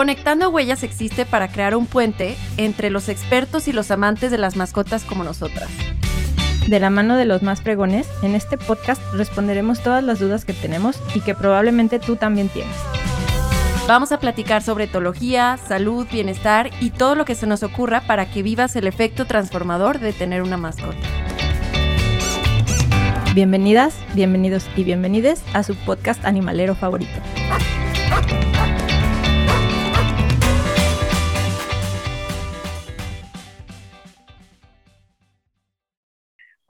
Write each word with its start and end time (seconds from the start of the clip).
Conectando 0.00 0.48
Huellas 0.48 0.82
existe 0.82 1.26
para 1.26 1.48
crear 1.48 1.76
un 1.76 1.84
puente 1.84 2.34
entre 2.56 2.88
los 2.88 3.10
expertos 3.10 3.68
y 3.68 3.72
los 3.74 3.90
amantes 3.90 4.30
de 4.30 4.38
las 4.38 4.56
mascotas 4.56 5.04
como 5.04 5.24
nosotras. 5.24 5.68
De 6.66 6.80
la 6.80 6.88
mano 6.88 7.18
de 7.18 7.26
los 7.26 7.42
más 7.42 7.60
pregones, 7.60 8.08
en 8.22 8.34
este 8.34 8.56
podcast 8.56 9.02
responderemos 9.12 9.82
todas 9.82 10.02
las 10.02 10.18
dudas 10.18 10.46
que 10.46 10.54
tenemos 10.54 10.98
y 11.14 11.20
que 11.20 11.34
probablemente 11.34 11.98
tú 11.98 12.16
también 12.16 12.48
tienes. 12.48 12.74
Vamos 13.86 14.10
a 14.10 14.18
platicar 14.18 14.62
sobre 14.62 14.84
etología, 14.84 15.58
salud, 15.68 16.06
bienestar 16.10 16.70
y 16.80 16.88
todo 16.88 17.14
lo 17.14 17.26
que 17.26 17.34
se 17.34 17.46
nos 17.46 17.62
ocurra 17.62 18.00
para 18.00 18.24
que 18.30 18.42
vivas 18.42 18.76
el 18.76 18.86
efecto 18.86 19.26
transformador 19.26 19.98
de 19.98 20.14
tener 20.14 20.40
una 20.40 20.56
mascota. 20.56 20.96
Bienvenidas, 23.34 23.94
bienvenidos 24.14 24.64
y 24.76 24.84
bienvenides 24.84 25.42
a 25.52 25.62
su 25.62 25.74
podcast 25.74 26.24
animalero 26.24 26.74
favorito. 26.74 27.20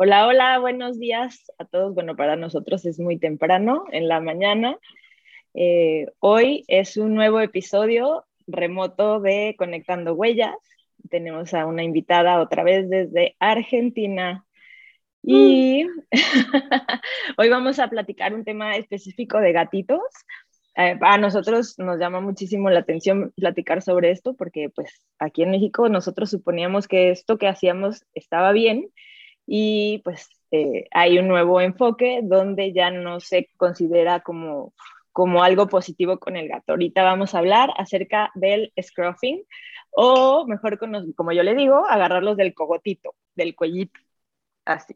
Hola, 0.03 0.27
hola, 0.27 0.59
buenos 0.59 0.99
días 0.99 1.53
a 1.59 1.67
todos. 1.67 1.93
Bueno, 1.93 2.17
para 2.17 2.35
nosotros 2.35 2.87
es 2.87 2.99
muy 2.99 3.19
temprano 3.19 3.85
en 3.93 4.09
la 4.09 4.19
mañana. 4.19 4.79
Eh, 5.53 6.07
hoy 6.21 6.65
es 6.69 6.97
un 6.97 7.15
nuevo 7.15 7.39
episodio 7.39 8.25
remoto 8.47 9.21
de 9.21 9.55
Conectando 9.59 10.15
Huellas. 10.15 10.57
Tenemos 11.11 11.53
a 11.53 11.67
una 11.67 11.83
invitada 11.83 12.41
otra 12.41 12.63
vez 12.63 12.89
desde 12.89 13.37
Argentina. 13.41 14.47
Y 15.23 15.85
hoy 17.37 17.51
vamos 17.51 17.79
a 17.79 17.89
platicar 17.91 18.33
un 18.33 18.47
tema 18.47 18.77
específico 18.77 19.39
de 19.39 19.53
gatitos. 19.53 20.01
Eh, 20.79 20.99
a 20.99 21.19
nosotros 21.19 21.79
nos 21.79 21.99
llama 21.99 22.23
muchísimo 22.23 22.71
la 22.71 22.81
atención 22.81 23.35
platicar 23.37 23.83
sobre 23.83 24.13
esto 24.13 24.33
porque 24.33 24.71
pues 24.71 25.05
aquí 25.19 25.43
en 25.43 25.51
México 25.51 25.91
nosotros 25.91 26.31
suponíamos 26.31 26.89
que 26.89 27.11
esto 27.11 27.37
que 27.37 27.49
hacíamos 27.49 28.07
estaba 28.15 28.53
bien 28.53 28.91
y 29.53 29.99
pues 30.05 30.31
eh, 30.53 30.87
hay 30.93 31.19
un 31.19 31.27
nuevo 31.27 31.61
enfoque 31.61 32.21
donde 32.23 32.73
ya 32.73 32.93
no 32.93 33.19
se 33.19 33.49
considera 33.57 34.21
como, 34.21 34.73
como 35.11 35.43
algo 35.43 35.67
positivo 35.67 36.21
con 36.21 36.37
el 36.37 36.47
gato. 36.47 36.71
Ahorita 36.71 37.03
vamos 37.03 37.35
a 37.35 37.39
hablar 37.39 37.71
acerca 37.77 38.31
del 38.37 38.73
scruffing 38.81 39.43
o 39.91 40.47
mejor 40.47 40.79
como 41.17 41.33
yo 41.33 41.43
le 41.43 41.57
digo, 41.57 41.85
agarrarlos 41.89 42.37
del 42.37 42.55
cogotito, 42.55 43.17
del 43.35 43.57
cuellito, 43.57 43.99
así. 44.65 44.95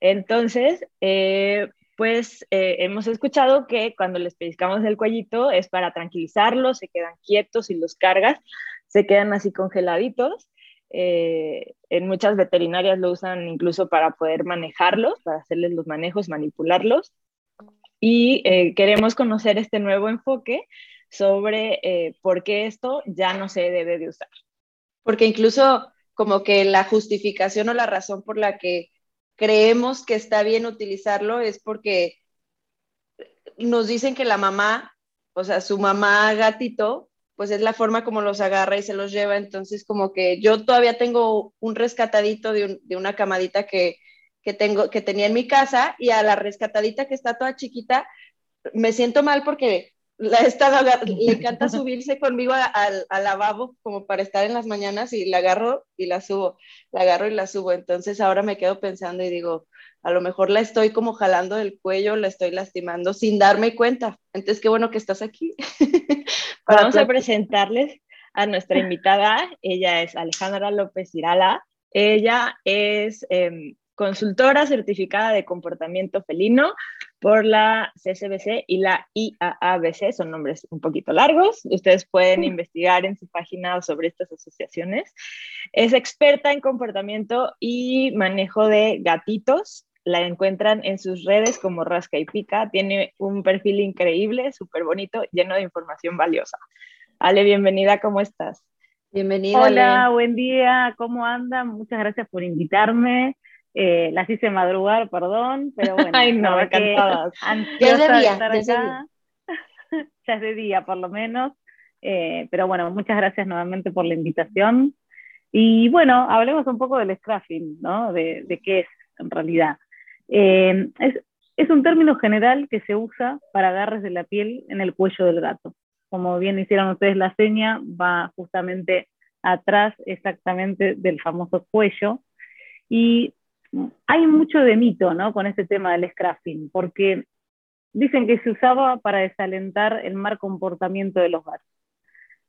Entonces, 0.00 0.82
eh, 1.02 1.68
pues 1.98 2.46
eh, 2.50 2.76
hemos 2.78 3.06
escuchado 3.08 3.66
que 3.66 3.94
cuando 3.94 4.18
les 4.18 4.36
pellizcamos 4.36 4.82
el 4.86 4.96
cuellito 4.96 5.50
es 5.50 5.68
para 5.68 5.92
tranquilizarlos, 5.92 6.78
se 6.78 6.88
quedan 6.88 7.12
quietos 7.26 7.68
y 7.68 7.74
los 7.74 7.94
cargas, 7.94 8.38
se 8.86 9.06
quedan 9.06 9.34
así 9.34 9.52
congeladitos 9.52 10.48
eh, 10.90 11.74
en 11.88 12.08
muchas 12.08 12.36
veterinarias 12.36 12.98
lo 12.98 13.12
usan 13.12 13.48
incluso 13.48 13.88
para 13.88 14.12
poder 14.12 14.44
manejarlos, 14.44 15.20
para 15.22 15.38
hacerles 15.38 15.72
los 15.72 15.86
manejos, 15.86 16.28
manipularlos. 16.28 17.12
Y 18.00 18.42
eh, 18.44 18.74
queremos 18.74 19.14
conocer 19.14 19.58
este 19.58 19.78
nuevo 19.78 20.08
enfoque 20.08 20.66
sobre 21.10 21.80
eh, 21.82 22.16
por 22.22 22.42
qué 22.44 22.66
esto 22.66 23.02
ya 23.06 23.34
no 23.34 23.48
se 23.48 23.70
debe 23.70 23.98
de 23.98 24.08
usar. 24.08 24.28
Porque 25.02 25.26
incluso 25.26 25.92
como 26.14 26.42
que 26.42 26.64
la 26.64 26.84
justificación 26.84 27.68
o 27.68 27.74
la 27.74 27.86
razón 27.86 28.22
por 28.22 28.38
la 28.38 28.58
que 28.58 28.90
creemos 29.36 30.04
que 30.04 30.14
está 30.14 30.42
bien 30.42 30.66
utilizarlo 30.66 31.40
es 31.40 31.60
porque 31.62 32.18
nos 33.56 33.86
dicen 33.88 34.14
que 34.14 34.24
la 34.24 34.36
mamá, 34.36 34.92
o 35.34 35.44
sea, 35.44 35.60
su 35.60 35.78
mamá 35.78 36.34
gatito, 36.34 37.09
pues 37.40 37.50
es 37.52 37.62
la 37.62 37.72
forma 37.72 38.04
como 38.04 38.20
los 38.20 38.42
agarra 38.42 38.76
y 38.76 38.82
se 38.82 38.92
los 38.92 39.12
lleva. 39.12 39.38
Entonces, 39.38 39.86
como 39.86 40.12
que 40.12 40.42
yo 40.42 40.66
todavía 40.66 40.98
tengo 40.98 41.54
un 41.58 41.74
rescatadito 41.74 42.52
de, 42.52 42.78
una 42.90 43.16
camadita 43.16 43.62
que, 43.66 43.96
tengo, 44.58 44.90
que 44.90 45.00
tenía 45.00 45.24
en 45.24 45.32
mi 45.32 45.48
casa 45.48 45.96
y 45.98 46.10
a 46.10 46.22
la 46.22 46.36
rescatadita 46.36 47.08
que 47.08 47.14
está 47.14 47.38
toda 47.38 47.56
chiquita, 47.56 48.06
me 48.74 48.92
siento 48.92 49.22
mal 49.22 49.42
porque 49.42 49.94
la 50.18 50.40
he 50.40 50.48
estado, 50.48 50.86
le 51.06 51.32
encanta 51.32 51.68
subirse 51.70 52.18
conmigo 52.18 52.52
al, 52.52 53.06
lavabo 53.08 53.74
como 53.80 54.04
para 54.04 54.20
estar 54.20 54.44
en 54.44 54.52
las 54.52 54.66
mañanas 54.66 55.14
y 55.14 55.24
la 55.24 55.38
agarro 55.38 55.86
y 55.96 56.08
la 56.08 56.20
subo, 56.20 56.58
la 56.92 57.00
agarro 57.00 57.26
y 57.26 57.30
la 57.30 57.46
subo. 57.46 57.72
Entonces 57.72 58.20
ahora 58.20 58.42
me 58.42 58.58
quedo 58.58 58.80
pensando 58.80 59.24
y 59.24 59.30
digo, 59.30 59.66
a 60.02 60.10
lo 60.10 60.20
mejor 60.20 60.50
la 60.50 60.60
estoy 60.60 60.90
como 60.90 61.12
jalando 61.12 61.56
del 61.56 61.78
cuello, 61.80 62.16
la 62.16 62.28
estoy 62.28 62.50
lastimando 62.50 63.12
sin 63.12 63.38
darme 63.38 63.74
cuenta. 63.74 64.18
Entonces, 64.32 64.60
qué 64.60 64.68
bueno 64.68 64.90
que 64.90 64.98
estás 64.98 65.22
aquí. 65.22 65.54
Vamos 66.66 66.96
a 66.96 67.06
presentarles 67.06 68.00
a 68.32 68.46
nuestra 68.46 68.78
invitada. 68.78 69.50
Ella 69.62 70.02
es 70.02 70.16
Alejandra 70.16 70.70
López 70.70 71.14
Irala. 71.14 71.64
Ella 71.92 72.56
es 72.64 73.26
em, 73.28 73.74
consultora 74.00 74.66
certificada 74.66 75.32
de 75.32 75.44
comportamiento 75.44 76.22
felino 76.22 76.74
por 77.20 77.44
la 77.44 77.92
CCBC 78.02 78.64
y 78.66 78.78
la 78.78 79.06
IAABC, 79.12 80.12
son 80.12 80.30
nombres 80.30 80.66
un 80.70 80.80
poquito 80.80 81.12
largos, 81.12 81.60
ustedes 81.64 82.06
pueden 82.06 82.42
investigar 82.42 83.04
en 83.04 83.18
su 83.18 83.28
página 83.28 83.82
sobre 83.82 84.08
estas 84.08 84.32
asociaciones. 84.32 85.12
Es 85.72 85.92
experta 85.92 86.50
en 86.50 86.62
comportamiento 86.62 87.52
y 87.60 88.12
manejo 88.12 88.68
de 88.68 89.00
gatitos, 89.02 89.86
la 90.04 90.22
encuentran 90.22 90.80
en 90.84 90.98
sus 90.98 91.24
redes 91.24 91.58
como 91.58 91.84
Rasca 91.84 92.18
y 92.18 92.24
Pica. 92.24 92.70
Tiene 92.70 93.14
un 93.18 93.42
perfil 93.42 93.80
increíble, 93.80 94.52
súper 94.52 94.84
bonito, 94.84 95.22
lleno 95.32 95.54
de 95.54 95.62
información 95.62 96.16
valiosa. 96.16 96.58
Ale, 97.18 97.44
bienvenida, 97.44 98.00
¿cómo 98.00 98.20
estás? 98.20 98.64
Bienvenida. 99.12 99.60
Hola, 99.60 100.08
buen 100.10 100.34
día, 100.34 100.94
¿cómo 100.96 101.26
andan? 101.26 101.68
Muchas 101.68 101.98
gracias 101.98 102.28
por 102.30 102.42
invitarme. 102.42 103.36
Eh, 103.74 104.10
las 104.12 104.28
hice 104.28 104.50
madrugar, 104.50 105.10
perdón, 105.10 105.72
pero 105.76 105.94
bueno. 105.94 106.10
Ay, 106.14 106.32
no, 106.32 106.58
encantadas. 106.60 107.32
Ya 107.80 107.92
es 107.92 107.98
de 107.98 108.18
día, 108.18 108.32
estar 108.32 108.52
acá. 108.52 109.06
ya 110.26 110.34
es 110.34 110.40
de 110.40 110.54
día, 110.54 110.84
por 110.84 110.96
lo 110.96 111.08
menos. 111.08 111.52
Eh, 112.02 112.48
pero 112.50 112.66
bueno, 112.66 112.90
muchas 112.90 113.16
gracias 113.16 113.46
nuevamente 113.46 113.92
por 113.92 114.06
la 114.06 114.14
invitación. 114.14 114.94
Y 115.52 115.88
bueno, 115.88 116.30
hablemos 116.30 116.66
un 116.66 116.78
poco 116.78 116.96
del 116.98 117.16
scrapping, 117.18 117.78
¿no? 117.80 118.12
De, 118.12 118.44
de 118.46 118.60
qué 118.60 118.80
es 118.80 118.86
en 119.18 119.30
realidad. 119.30 119.76
Eh, 120.30 120.88
es, 121.56 121.70
un 121.70 121.82
término 121.82 122.16
general 122.16 122.68
que 122.70 122.80
se 122.80 122.96
usa 122.96 123.38
para 123.52 123.68
agarres 123.68 124.02
de 124.02 124.10
la 124.10 124.24
piel 124.24 124.64
en 124.68 124.80
el 124.80 124.94
cuello 124.94 125.26
del 125.26 125.40
gato. 125.40 125.74
Como 126.08 126.38
bien 126.38 126.58
hicieron 126.58 126.88
ustedes 126.88 127.16
la 127.16 127.34
seña, 127.34 127.80
va 127.80 128.32
justamente 128.36 129.08
atrás 129.42 129.94
exactamente 130.06 130.94
del 130.96 131.20
famoso 131.20 131.66
cuello. 131.70 132.20
Y 132.88 133.34
hay 134.06 134.26
mucho 134.26 134.58
de 134.60 134.76
mito 134.76 135.14
¿no? 135.14 135.32
con 135.32 135.46
este 135.46 135.66
tema 135.66 135.92
del 135.92 136.10
scrapping, 136.10 136.70
porque 136.70 137.24
dicen 137.92 138.26
que 138.26 138.38
se 138.38 138.50
usaba 138.50 138.96
para 138.98 139.18
desalentar 139.18 140.04
el 140.04 140.14
mal 140.14 140.38
comportamiento 140.38 141.20
de 141.20 141.28
los 141.28 141.44
gatos. 141.44 141.66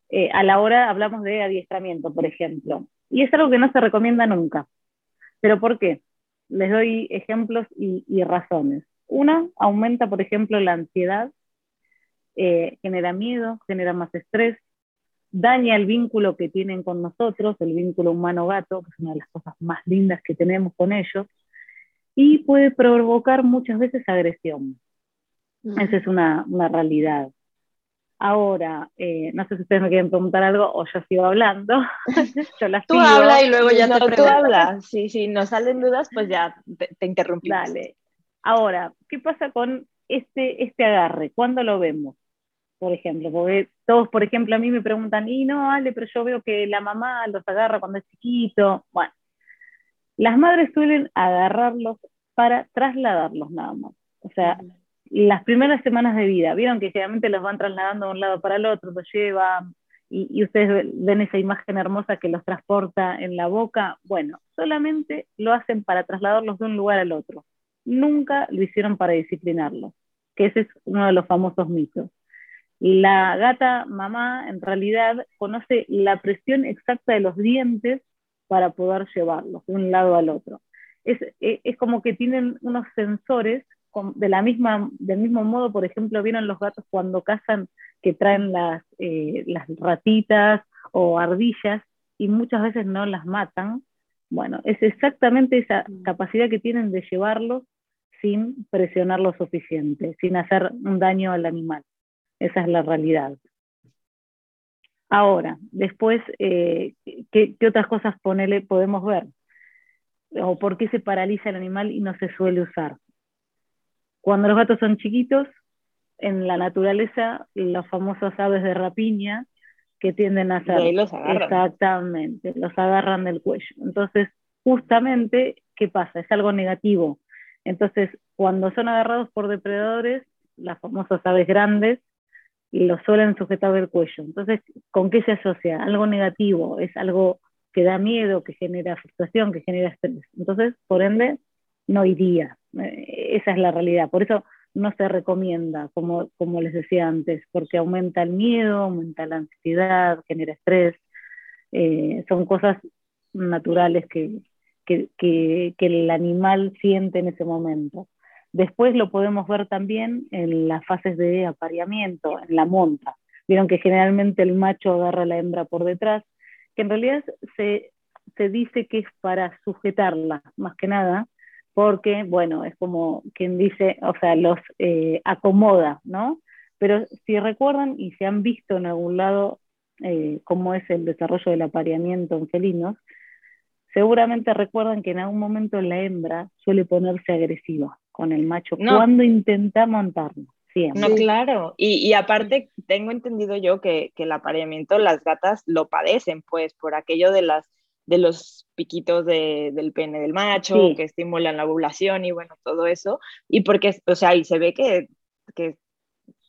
Eh, 0.10 0.30
a 0.34 0.44
la 0.44 0.60
hora 0.60 0.90
hablamos 0.90 1.24
de 1.24 1.42
adiestramiento, 1.44 2.14
por 2.14 2.26
ejemplo, 2.26 2.88
y 3.10 3.24
es 3.24 3.34
algo 3.34 3.50
que 3.50 3.58
no 3.58 3.72
se 3.72 3.80
recomienda 3.80 4.26
nunca. 4.28 4.68
¿Pero 5.40 5.60
por 5.60 5.80
qué? 5.80 6.02
Les 6.52 6.70
doy 6.70 7.08
ejemplos 7.10 7.66
y, 7.76 8.24
razones. 8.24 8.84
Una, 9.08 9.48
aumenta, 9.58 10.10
por 10.10 10.22
ejemplo, 10.22 10.60
la 10.60 10.74
ansiedad, 10.74 11.32
eh, 12.36 12.78
genera 12.82 13.14
miedo, 13.14 13.60
genera 13.68 13.94
más 13.94 14.14
estrés, 14.14 14.58
daña 15.32 15.76
el 15.76 15.86
vínculo 15.86 16.36
que 16.36 16.50
tienen 16.50 16.84
con 16.84 17.02
nosotros, 17.02 17.56
el 17.60 17.74
vínculo 17.74 18.12
humano-gato, 18.12 18.82
que 18.82 18.90
es 18.90 19.00
una 19.00 19.14
de 19.14 19.20
las 19.20 19.30
cosas 19.30 19.56
más 19.60 19.80
lindas 19.86 20.22
que 20.24 20.36
tenemos 20.36 20.74
con 20.76 20.92
ellos, 20.92 21.26
y 22.16 22.40
puede 22.40 22.72
provocar 22.72 23.44
muchas 23.44 23.80
veces 23.80 24.04
agresión. 24.08 24.80
Esa 25.64 25.98
es 25.98 26.08
una, 26.08 26.46
una 26.50 26.68
realidad. 26.68 27.32
Ahora, 28.24 28.88
eh, 28.98 29.32
no 29.34 29.48
sé 29.48 29.56
si 29.56 29.64
ustedes 29.64 29.82
me 29.82 29.90
quieren 29.90 30.12
preguntar 30.12 30.44
algo 30.44 30.72
o 30.72 30.86
yo 30.86 31.02
sigo 31.10 31.26
hablando. 31.26 31.82
yo 32.62 32.68
las 32.68 32.86
Tú 32.86 33.00
habla 33.00 33.42
y 33.42 33.50
luego 33.50 33.72
ya 33.72 33.88
te 33.88 33.96
pregunto. 33.96 34.16
Tú 34.16 34.30
hablas. 34.30 34.86
Sí, 34.86 35.10
sí, 35.10 35.28
nos 35.28 35.50
salen 35.50 35.82
dudas, 35.82 36.08
pues 36.14 36.30
ya 36.30 36.56
te, 36.78 36.90
te 37.00 37.16
Dale. 37.42 37.96
Ahora, 38.44 38.94
¿qué 39.10 39.18
pasa 39.18 39.50
con 39.50 39.88
este, 40.08 40.64
este 40.64 40.86
agarre? 40.86 41.32
¿Cuándo 41.32 41.64
lo 41.64 41.80
vemos? 41.80 42.16
Por 42.78 42.94
ejemplo, 42.94 43.32
porque 43.32 43.70
todos, 43.88 44.08
por 44.10 44.22
ejemplo, 44.22 44.56
a 44.56 44.60
mí 44.60 44.70
me 44.70 44.84
preguntan, 44.84 45.28
y 45.28 45.44
no, 45.46 45.72
Ale, 45.72 45.92
pero 45.92 46.06
yo 46.14 46.24
veo 46.24 46.44
que 46.44 46.68
la 46.68 46.80
mamá 46.80 47.26
los 47.26 47.42
agarra 47.48 47.80
cuando 47.80 47.98
es 47.98 48.08
chiquito. 48.08 48.86
Bueno, 48.92 49.12
las 50.18 50.38
madres 50.38 50.70
suelen 50.76 51.10
agarrarlos 51.16 51.98
para 52.36 52.68
trasladarlos 52.72 53.50
nada 53.50 53.74
más. 53.74 53.94
O 54.20 54.30
sea, 54.36 54.60
las 55.12 55.44
primeras 55.44 55.84
semanas 55.84 56.16
de 56.16 56.26
vida, 56.26 56.56
vieron 56.56 56.80
que 56.80 56.92
generalmente 56.92 57.30
los 57.30 57.44
van 57.44 57.58
trasladando 57.58 58.08
de 58.08 58.12
un 58.14 58.20
lado 58.20 58.42
para 58.42 58.56
el 58.56 58.66
otro, 58.66 58.92
los 58.92 59.08
llevan, 59.14 59.76
y, 60.12 60.44
ustedes 60.44 60.88
ven 60.94 61.22
esa 61.22 61.38
imagen 61.38 61.78
hermosa 61.78 62.18
que 62.18 62.28
los 62.28 62.44
transporta 62.44 63.16
en 63.18 63.38
la 63.38 63.48
boca. 63.48 63.98
Bueno, 64.04 64.40
solamente 64.56 65.28
lo 65.38 65.54
hacen 65.54 65.84
para 65.84 66.04
trasladarlos 66.04 66.60
de 66.60 66.66
un 66.66 66.78
lugar 66.78 67.00
al 67.00 67.14
otro. 67.14 67.46
Nunca 67.86 68.48
lo 68.52 68.62
hicieron 68.62 68.98
para 68.98 69.14
disciplinarlos, 69.14 69.94
que 70.36 70.48
ese 70.48 70.62
es 70.62 70.68
uno 70.84 71.06
de 71.06 71.14
los 71.14 71.26
famosos 71.28 71.70
mitos. 71.70 72.10
La 72.80 73.38
gata 73.38 73.86
mamá 73.86 74.50
en 74.50 74.62
realidad 74.62 75.26
conoce 75.38 75.86
la 75.88 76.22
presión 76.22 76.66
exacta 76.66 77.14
de 77.14 77.22
los 77.22 77.38
dientes 77.38 78.02
para 78.48 78.72
poder 78.72 79.08
llevarlos 79.16 79.66
de 79.66 79.74
un 79.76 79.92
lado 79.92 80.16
al 80.16 80.30
otro. 80.30 80.62
Es, 81.06 81.22
e, 81.40 81.62
es 81.64 81.78
como 81.78 82.02
que 82.02 82.14
tienen 82.14 82.58
unos 82.62 82.86
sensores 82.96 83.66
de 84.16 84.30
la 84.30 84.42
misma, 84.42 84.90
del 85.00 85.20
mismo 85.20 85.44
modo, 85.44 85.72
por 85.72 85.86
ejemplo, 85.86 86.24
vieron 86.24 86.48
los 86.48 86.60
gatos 86.60 86.86
cuando 86.90 87.22
cazan 87.22 87.68
que 88.02 88.14
traen 88.14 88.52
las, 88.52 88.84
eh, 89.00 89.44
las 89.48 89.68
ratitas 89.78 90.62
o 90.92 91.20
ardillas 91.20 91.84
y 92.18 92.28
muchas 92.28 92.62
veces 92.62 92.86
no 92.86 93.06
las 93.06 93.26
matan. 93.26 93.84
Bueno, 94.30 94.62
es 94.64 94.82
exactamente 94.82 95.58
esa 95.58 95.86
mm. 95.88 96.04
capacidad 96.04 96.50
que 96.50 96.60
tienen 96.60 96.92
de 96.92 97.06
llevarlos 97.10 97.64
sin 98.22 98.66
presionar 98.70 99.20
lo 99.20 99.34
suficiente, 99.34 100.16
sin 100.22 100.38
hacer 100.38 100.72
un 100.72 101.00
daño 101.00 101.32
al 101.32 101.46
animal. 101.46 101.84
Esa 102.40 102.62
es 102.62 102.68
la 102.68 102.82
realidad. 102.82 103.34
Ahora, 105.10 105.58
después, 105.72 106.22
eh, 106.40 106.94
¿qué, 107.32 107.56
otras 107.68 107.88
cosas 107.88 108.16
ponele, 108.22 108.62
podemos 108.62 109.04
ver? 109.04 109.26
¿O 110.42 110.58
por 110.58 110.78
qué 110.78 110.88
se 110.88 111.02
paraliza 111.02 111.50
el 111.50 111.58
animal 111.58 111.92
y 111.92 112.00
no 112.00 112.16
se 112.18 112.34
suele 112.36 112.62
usar? 112.62 112.96
Cuando 114.22 114.48
los 114.48 114.58
gatos 114.58 114.80
son 114.80 114.98
chiquitos, 114.98 115.48
en 116.18 116.48
la 116.48 116.58
naturaleza, 116.58 117.48
las 117.56 117.88
famosas 117.88 118.40
aves 118.40 118.64
de 118.64 118.74
rapiña 118.74 119.46
que 120.00 120.14
tienden 120.14 120.52
a 120.52 120.58
hacer... 120.58 120.94
los 120.94 121.14
agarran. 121.14 121.44
Exactamente, 121.44 122.54
los 122.56 122.72
agarran 122.78 123.24
del 123.24 123.42
cuello. 123.42 123.76
Entonces, 123.82 124.30
justamente, 124.64 125.56
¿qué 125.76 125.88
pasa? 125.88 126.20
Es 126.20 126.32
algo 126.32 126.52
negativo. 126.52 127.20
Entonces, 127.64 128.10
cuando 128.36 128.72
son 128.72 128.88
agarrados 128.88 129.30
por 129.32 129.48
depredadores, 129.48 130.24
las 130.58 130.80
famosas 130.80 131.22
aves 131.24 131.48
grandes, 131.48 132.00
los 132.72 133.02
suelen 133.04 133.36
sujetar 133.36 133.74
del 133.74 133.90
cuello. 133.90 134.24
Entonces, 134.24 134.62
¿con 134.92 135.10
qué 135.10 135.24
se 135.24 135.34
asocia? 135.34 135.84
Algo 135.84 136.08
negativo, 136.08 136.80
es 136.80 136.96
algo 136.96 137.40
que 137.74 137.84
da 137.84 137.98
miedo, 137.98 138.44
que 138.44 138.54
genera 138.54 138.96
frustración, 138.96 139.52
que 139.52 139.62
genera 139.62 139.90
estrés. 139.90 140.22
Entonces, 140.38 140.76
por 140.88 141.02
ende, 141.02 141.38
no 141.88 142.06
iría. 142.06 142.58
Esa 143.36 143.52
es 143.52 143.58
la 143.58 143.72
realidad. 143.72 144.10
Por 144.10 144.24
eso 144.24 144.44
no 144.74 144.92
se 144.98 145.08
recomienda, 145.08 145.90
como, 145.94 146.30
les 146.62 146.74
decía 146.74 147.08
antes, 147.08 147.44
porque 147.52 147.78
aumenta 147.78 148.24
el 148.24 148.32
miedo, 148.32 148.78
aumenta 148.80 149.26
la 149.26 149.38
ansiedad, 149.38 150.24
genera 150.28 150.54
estrés. 150.54 150.96
Eh, 151.72 152.24
son 152.28 152.46
cosas 152.46 152.78
naturales 153.34 154.06
que, 154.08 154.42
que 154.86 155.76
el 155.80 156.10
animal 156.10 156.74
siente 156.82 157.20
en 157.20 157.30
ese 157.30 157.46
momento. 157.46 158.08
Después 158.54 158.96
lo 158.96 159.12
podemos 159.12 159.48
ver 159.48 159.68
también 159.68 160.28
en 160.32 160.68
las 160.68 160.86
fases 160.86 161.18
de 161.18 161.46
apareamiento, 161.46 162.38
en 162.40 162.56
la 162.56 162.66
monta. 162.66 163.16
Vieron 163.48 163.68
que 163.68 163.78
generalmente 163.78 164.44
el 164.44 164.54
macho 164.54 164.94
agarra 164.94 165.24
a 165.24 165.26
la 165.26 165.38
hembra 165.38 165.66
por 165.66 165.84
detrás, 165.86 166.24
que 166.76 166.82
en 166.82 166.90
realidad 166.90 167.24
se, 167.56 167.92
se 168.36 168.50
dice 168.50 168.88
que 168.88 169.00
es 169.00 169.08
para 169.22 169.58
sujetarla, 169.64 170.42
más 170.58 170.76
que 170.76 170.88
nada, 170.88 171.28
porque, 171.74 172.24
bueno, 172.24 172.66
es 172.66 172.76
como 172.78 173.24
quien 173.34 173.58
dice, 173.58 173.98
o 174.02 174.14
sea, 174.20 174.36
los 174.36 174.60
eh, 174.80 175.22
acomoda, 175.24 176.02
¿no? 176.04 176.40
Pero 176.78 177.06
si 177.26 177.40
recuerdan 177.40 177.96
y 177.98 178.12
se 178.14 178.26
han 178.26 178.44
visto 178.44 178.78
en 178.78 178.88
algún 178.88 179.18
lado 179.18 179.60
eh, 180.04 180.40
cómo 180.44 180.74
es 180.74 180.90
el 180.90 181.06
desarrollo 181.06 181.52
del 181.52 181.62
apareamiento 181.62 182.36
en 182.38 182.50
felinos, 182.50 182.98
seguramente 183.94 184.54
recuerdan 184.54 185.04
que 185.04 185.12
en 185.12 185.20
algún 185.20 185.40
momento 185.40 185.82
la 185.82 186.00
hembra 186.02 186.50
suele 186.58 186.86
ponerse 186.86 187.34
agresiva 187.34 188.00
con 188.12 188.32
el 188.32 188.46
macho 188.46 188.78
cuando 188.78 189.24
intenta 189.24 189.86
montarlo. 189.86 190.48
No, 190.96 191.10
claro. 191.16 191.74
Y, 191.78 192.14
aparte, 192.14 192.70
tengo 192.88 193.12
entendido 193.12 193.58
yo 193.58 193.82
que, 193.82 194.12
que, 194.16 194.24
el 194.24 194.32
apareamiento, 194.32 194.98
las 194.98 195.24
gatas 195.24 195.64
lo 195.66 195.90
padecen, 195.90 196.42
pues, 196.44 196.74
por 196.74 196.96
aquello 196.96 197.32
de 197.32 197.42
las 197.42 197.70
de 198.12 198.18
los 198.18 198.68
piquitos 198.76 199.26
de, 199.26 199.72
del 199.74 199.94
pene 199.94 200.20
del 200.20 200.34
macho 200.34 200.76
que 200.98 201.04
estimulan 201.04 201.56
la 201.56 201.64
ovulación 201.64 202.26
y 202.26 202.32
bueno, 202.32 202.56
todo 202.62 202.86
eso. 202.86 203.22
Y 203.48 203.62
porque, 203.62 203.96
o 204.06 204.16
sea, 204.16 204.36
y 204.36 204.44
se 204.44 204.60
ve 204.60 204.74
que, 204.74 205.08
que 205.56 205.78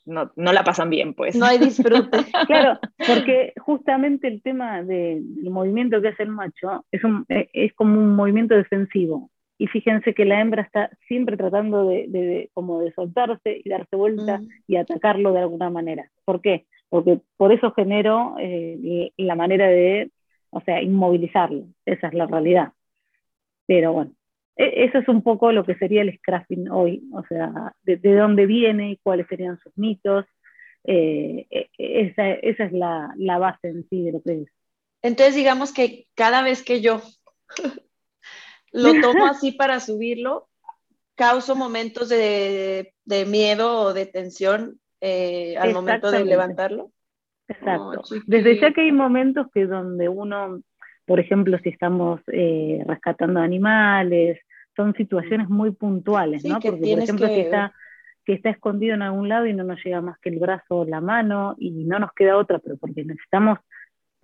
no, 0.05 0.33
no, 0.35 0.53
la 0.53 0.65
pasan 0.65 0.91
bien, 0.91 1.15
pues. 1.15 1.37
No 1.37 1.47
hay 1.47 1.59
disfrute. 1.59 2.19
claro, 2.49 2.81
porque 3.07 3.53
justamente 3.61 4.27
el 4.27 4.43
tema 4.43 4.83
del 4.83 5.23
movimiento 5.45 6.03
que 6.03 6.09
hace 6.09 6.25
el 6.25 6.31
macho 6.31 6.85
es, 6.91 7.05
un, 7.05 7.25
e, 7.29 7.49
es 7.53 7.73
como 7.75 7.97
un 7.97 8.17
movimiento 8.17 8.57
defensivo. 8.57 9.31
Y 9.57 9.69
fíjense 9.69 10.15
que 10.15 10.25
la 10.25 10.41
hembra 10.41 10.63
está 10.63 10.91
siempre 11.07 11.37
tratando 11.37 11.87
de, 11.87 12.07
de, 12.09 12.51
como 12.55 12.81
de 12.81 12.91
soltarse 12.91 13.61
y 13.65 13.69
darse 13.69 13.95
vuelta 13.95 14.39
mm. 14.39 14.49
y 14.67 14.77
atacarlo 14.77 15.33
de 15.33 15.39
alguna 15.39 15.71
manera. 15.71 16.11
¿Por 16.25 16.41
qué? 16.41 16.67
Porque 16.89 17.21
por 17.37 17.53
eso 17.53 17.71
generó 17.71 18.35
eh, 18.41 19.13
la 19.17 19.37
manera 19.37 19.69
de 19.69 20.11
o 20.53 20.61
sea, 20.61 20.83
inmovilizarlo, 20.83 21.67
esa 21.87 22.09
es 22.09 22.15
la 22.15 22.27
realidad. 22.27 22.73
Pero 23.67 23.93
bueno, 23.93 24.13
e, 24.57 24.85
eso 24.85 24.99
es 24.99 25.09
un 25.09 25.23
poco 25.23 25.51
lo 25.51 25.65
que 25.65 25.75
sería 25.77 26.03
el 26.03 26.17
scrapping 26.19 26.71
hoy, 26.71 27.03
o 27.13 27.25
sea, 27.27 27.75
de, 27.83 27.97
dónde 27.97 28.47
viene, 28.47 29.01
cuáles 29.03 29.27
serían 29.29 29.59
sus 29.59 29.77
mitos, 29.77 30.27
eh, 30.85 31.47
e, 31.51 31.69
esa, 31.79 32.31
esa, 32.33 32.65
es 32.65 32.73
la, 32.73 33.15
la, 33.17 33.39
base 33.39 33.69
en 33.69 33.89
sí 33.89 34.03
de 34.03 34.13
lo 34.13 34.23
que 34.23 34.43
es. 34.43 34.49
Entonces, 35.01 35.35
digamos 35.35 35.73
que 35.73 36.07
cada 36.15 36.43
vez 36.43 36.63
que 36.63 36.83
yo 36.83 37.01
lo 38.73 39.01
tomo 39.01 39.27
así 39.27 39.53
para 39.59 39.81
subirlo, 39.81 40.49
causo 41.15 41.57
momentos 41.57 42.11
de, 42.11 42.95
de 43.05 43.25
miedo 43.25 43.81
o 43.81 43.95
de 43.95 44.07
tensión 44.07 44.81
eh, 45.01 45.57
al 45.57 45.73
momento 45.73 46.11
de 46.11 46.25
levantarlo. 46.25 46.92
Exacto. 47.59 48.03
Desde 48.27 48.61
ya 48.61 48.73
que 48.73 48.83
hay 48.83 48.93
momentos 48.93 49.47
que 49.53 49.67
donde 49.67 50.09
uno, 50.09 50.61
por 51.07 51.21
ejemplo, 51.21 51.59
si 51.63 51.69
estamos 51.69 52.21
eh, 52.33 52.83
rescatando 52.87 53.41
animales, 53.41 54.41
son 54.77 54.95
situaciones 54.95 55.49
muy 55.49 55.73
puntuales, 55.73 56.45
¿no? 56.45 56.61
Porque, 56.61 56.95
por 56.95 57.03
ejemplo, 57.03 57.27
que... 57.27 57.35
si 57.35 57.41
está, 57.41 57.73
que 58.25 58.33
está 58.35 58.51
escondido 58.51 58.95
en 58.95 59.03
algún 59.03 59.29
lado 59.29 59.47
y 59.47 59.53
no 59.53 59.65
nos 59.65 59.83
llega 59.85 60.01
más 60.01 60.19
que 60.21 60.31
el 60.31 60.39
brazo 60.39 60.79
o 60.79 60.85
la 60.85 61.01
mano 61.01 61.55
y 61.59 61.71
no 61.85 61.99
nos 61.99 62.13
queda 62.13 62.37
otra, 62.37 62.59
pero 62.59 62.77
porque 62.77 63.05
necesitamos 63.05 63.59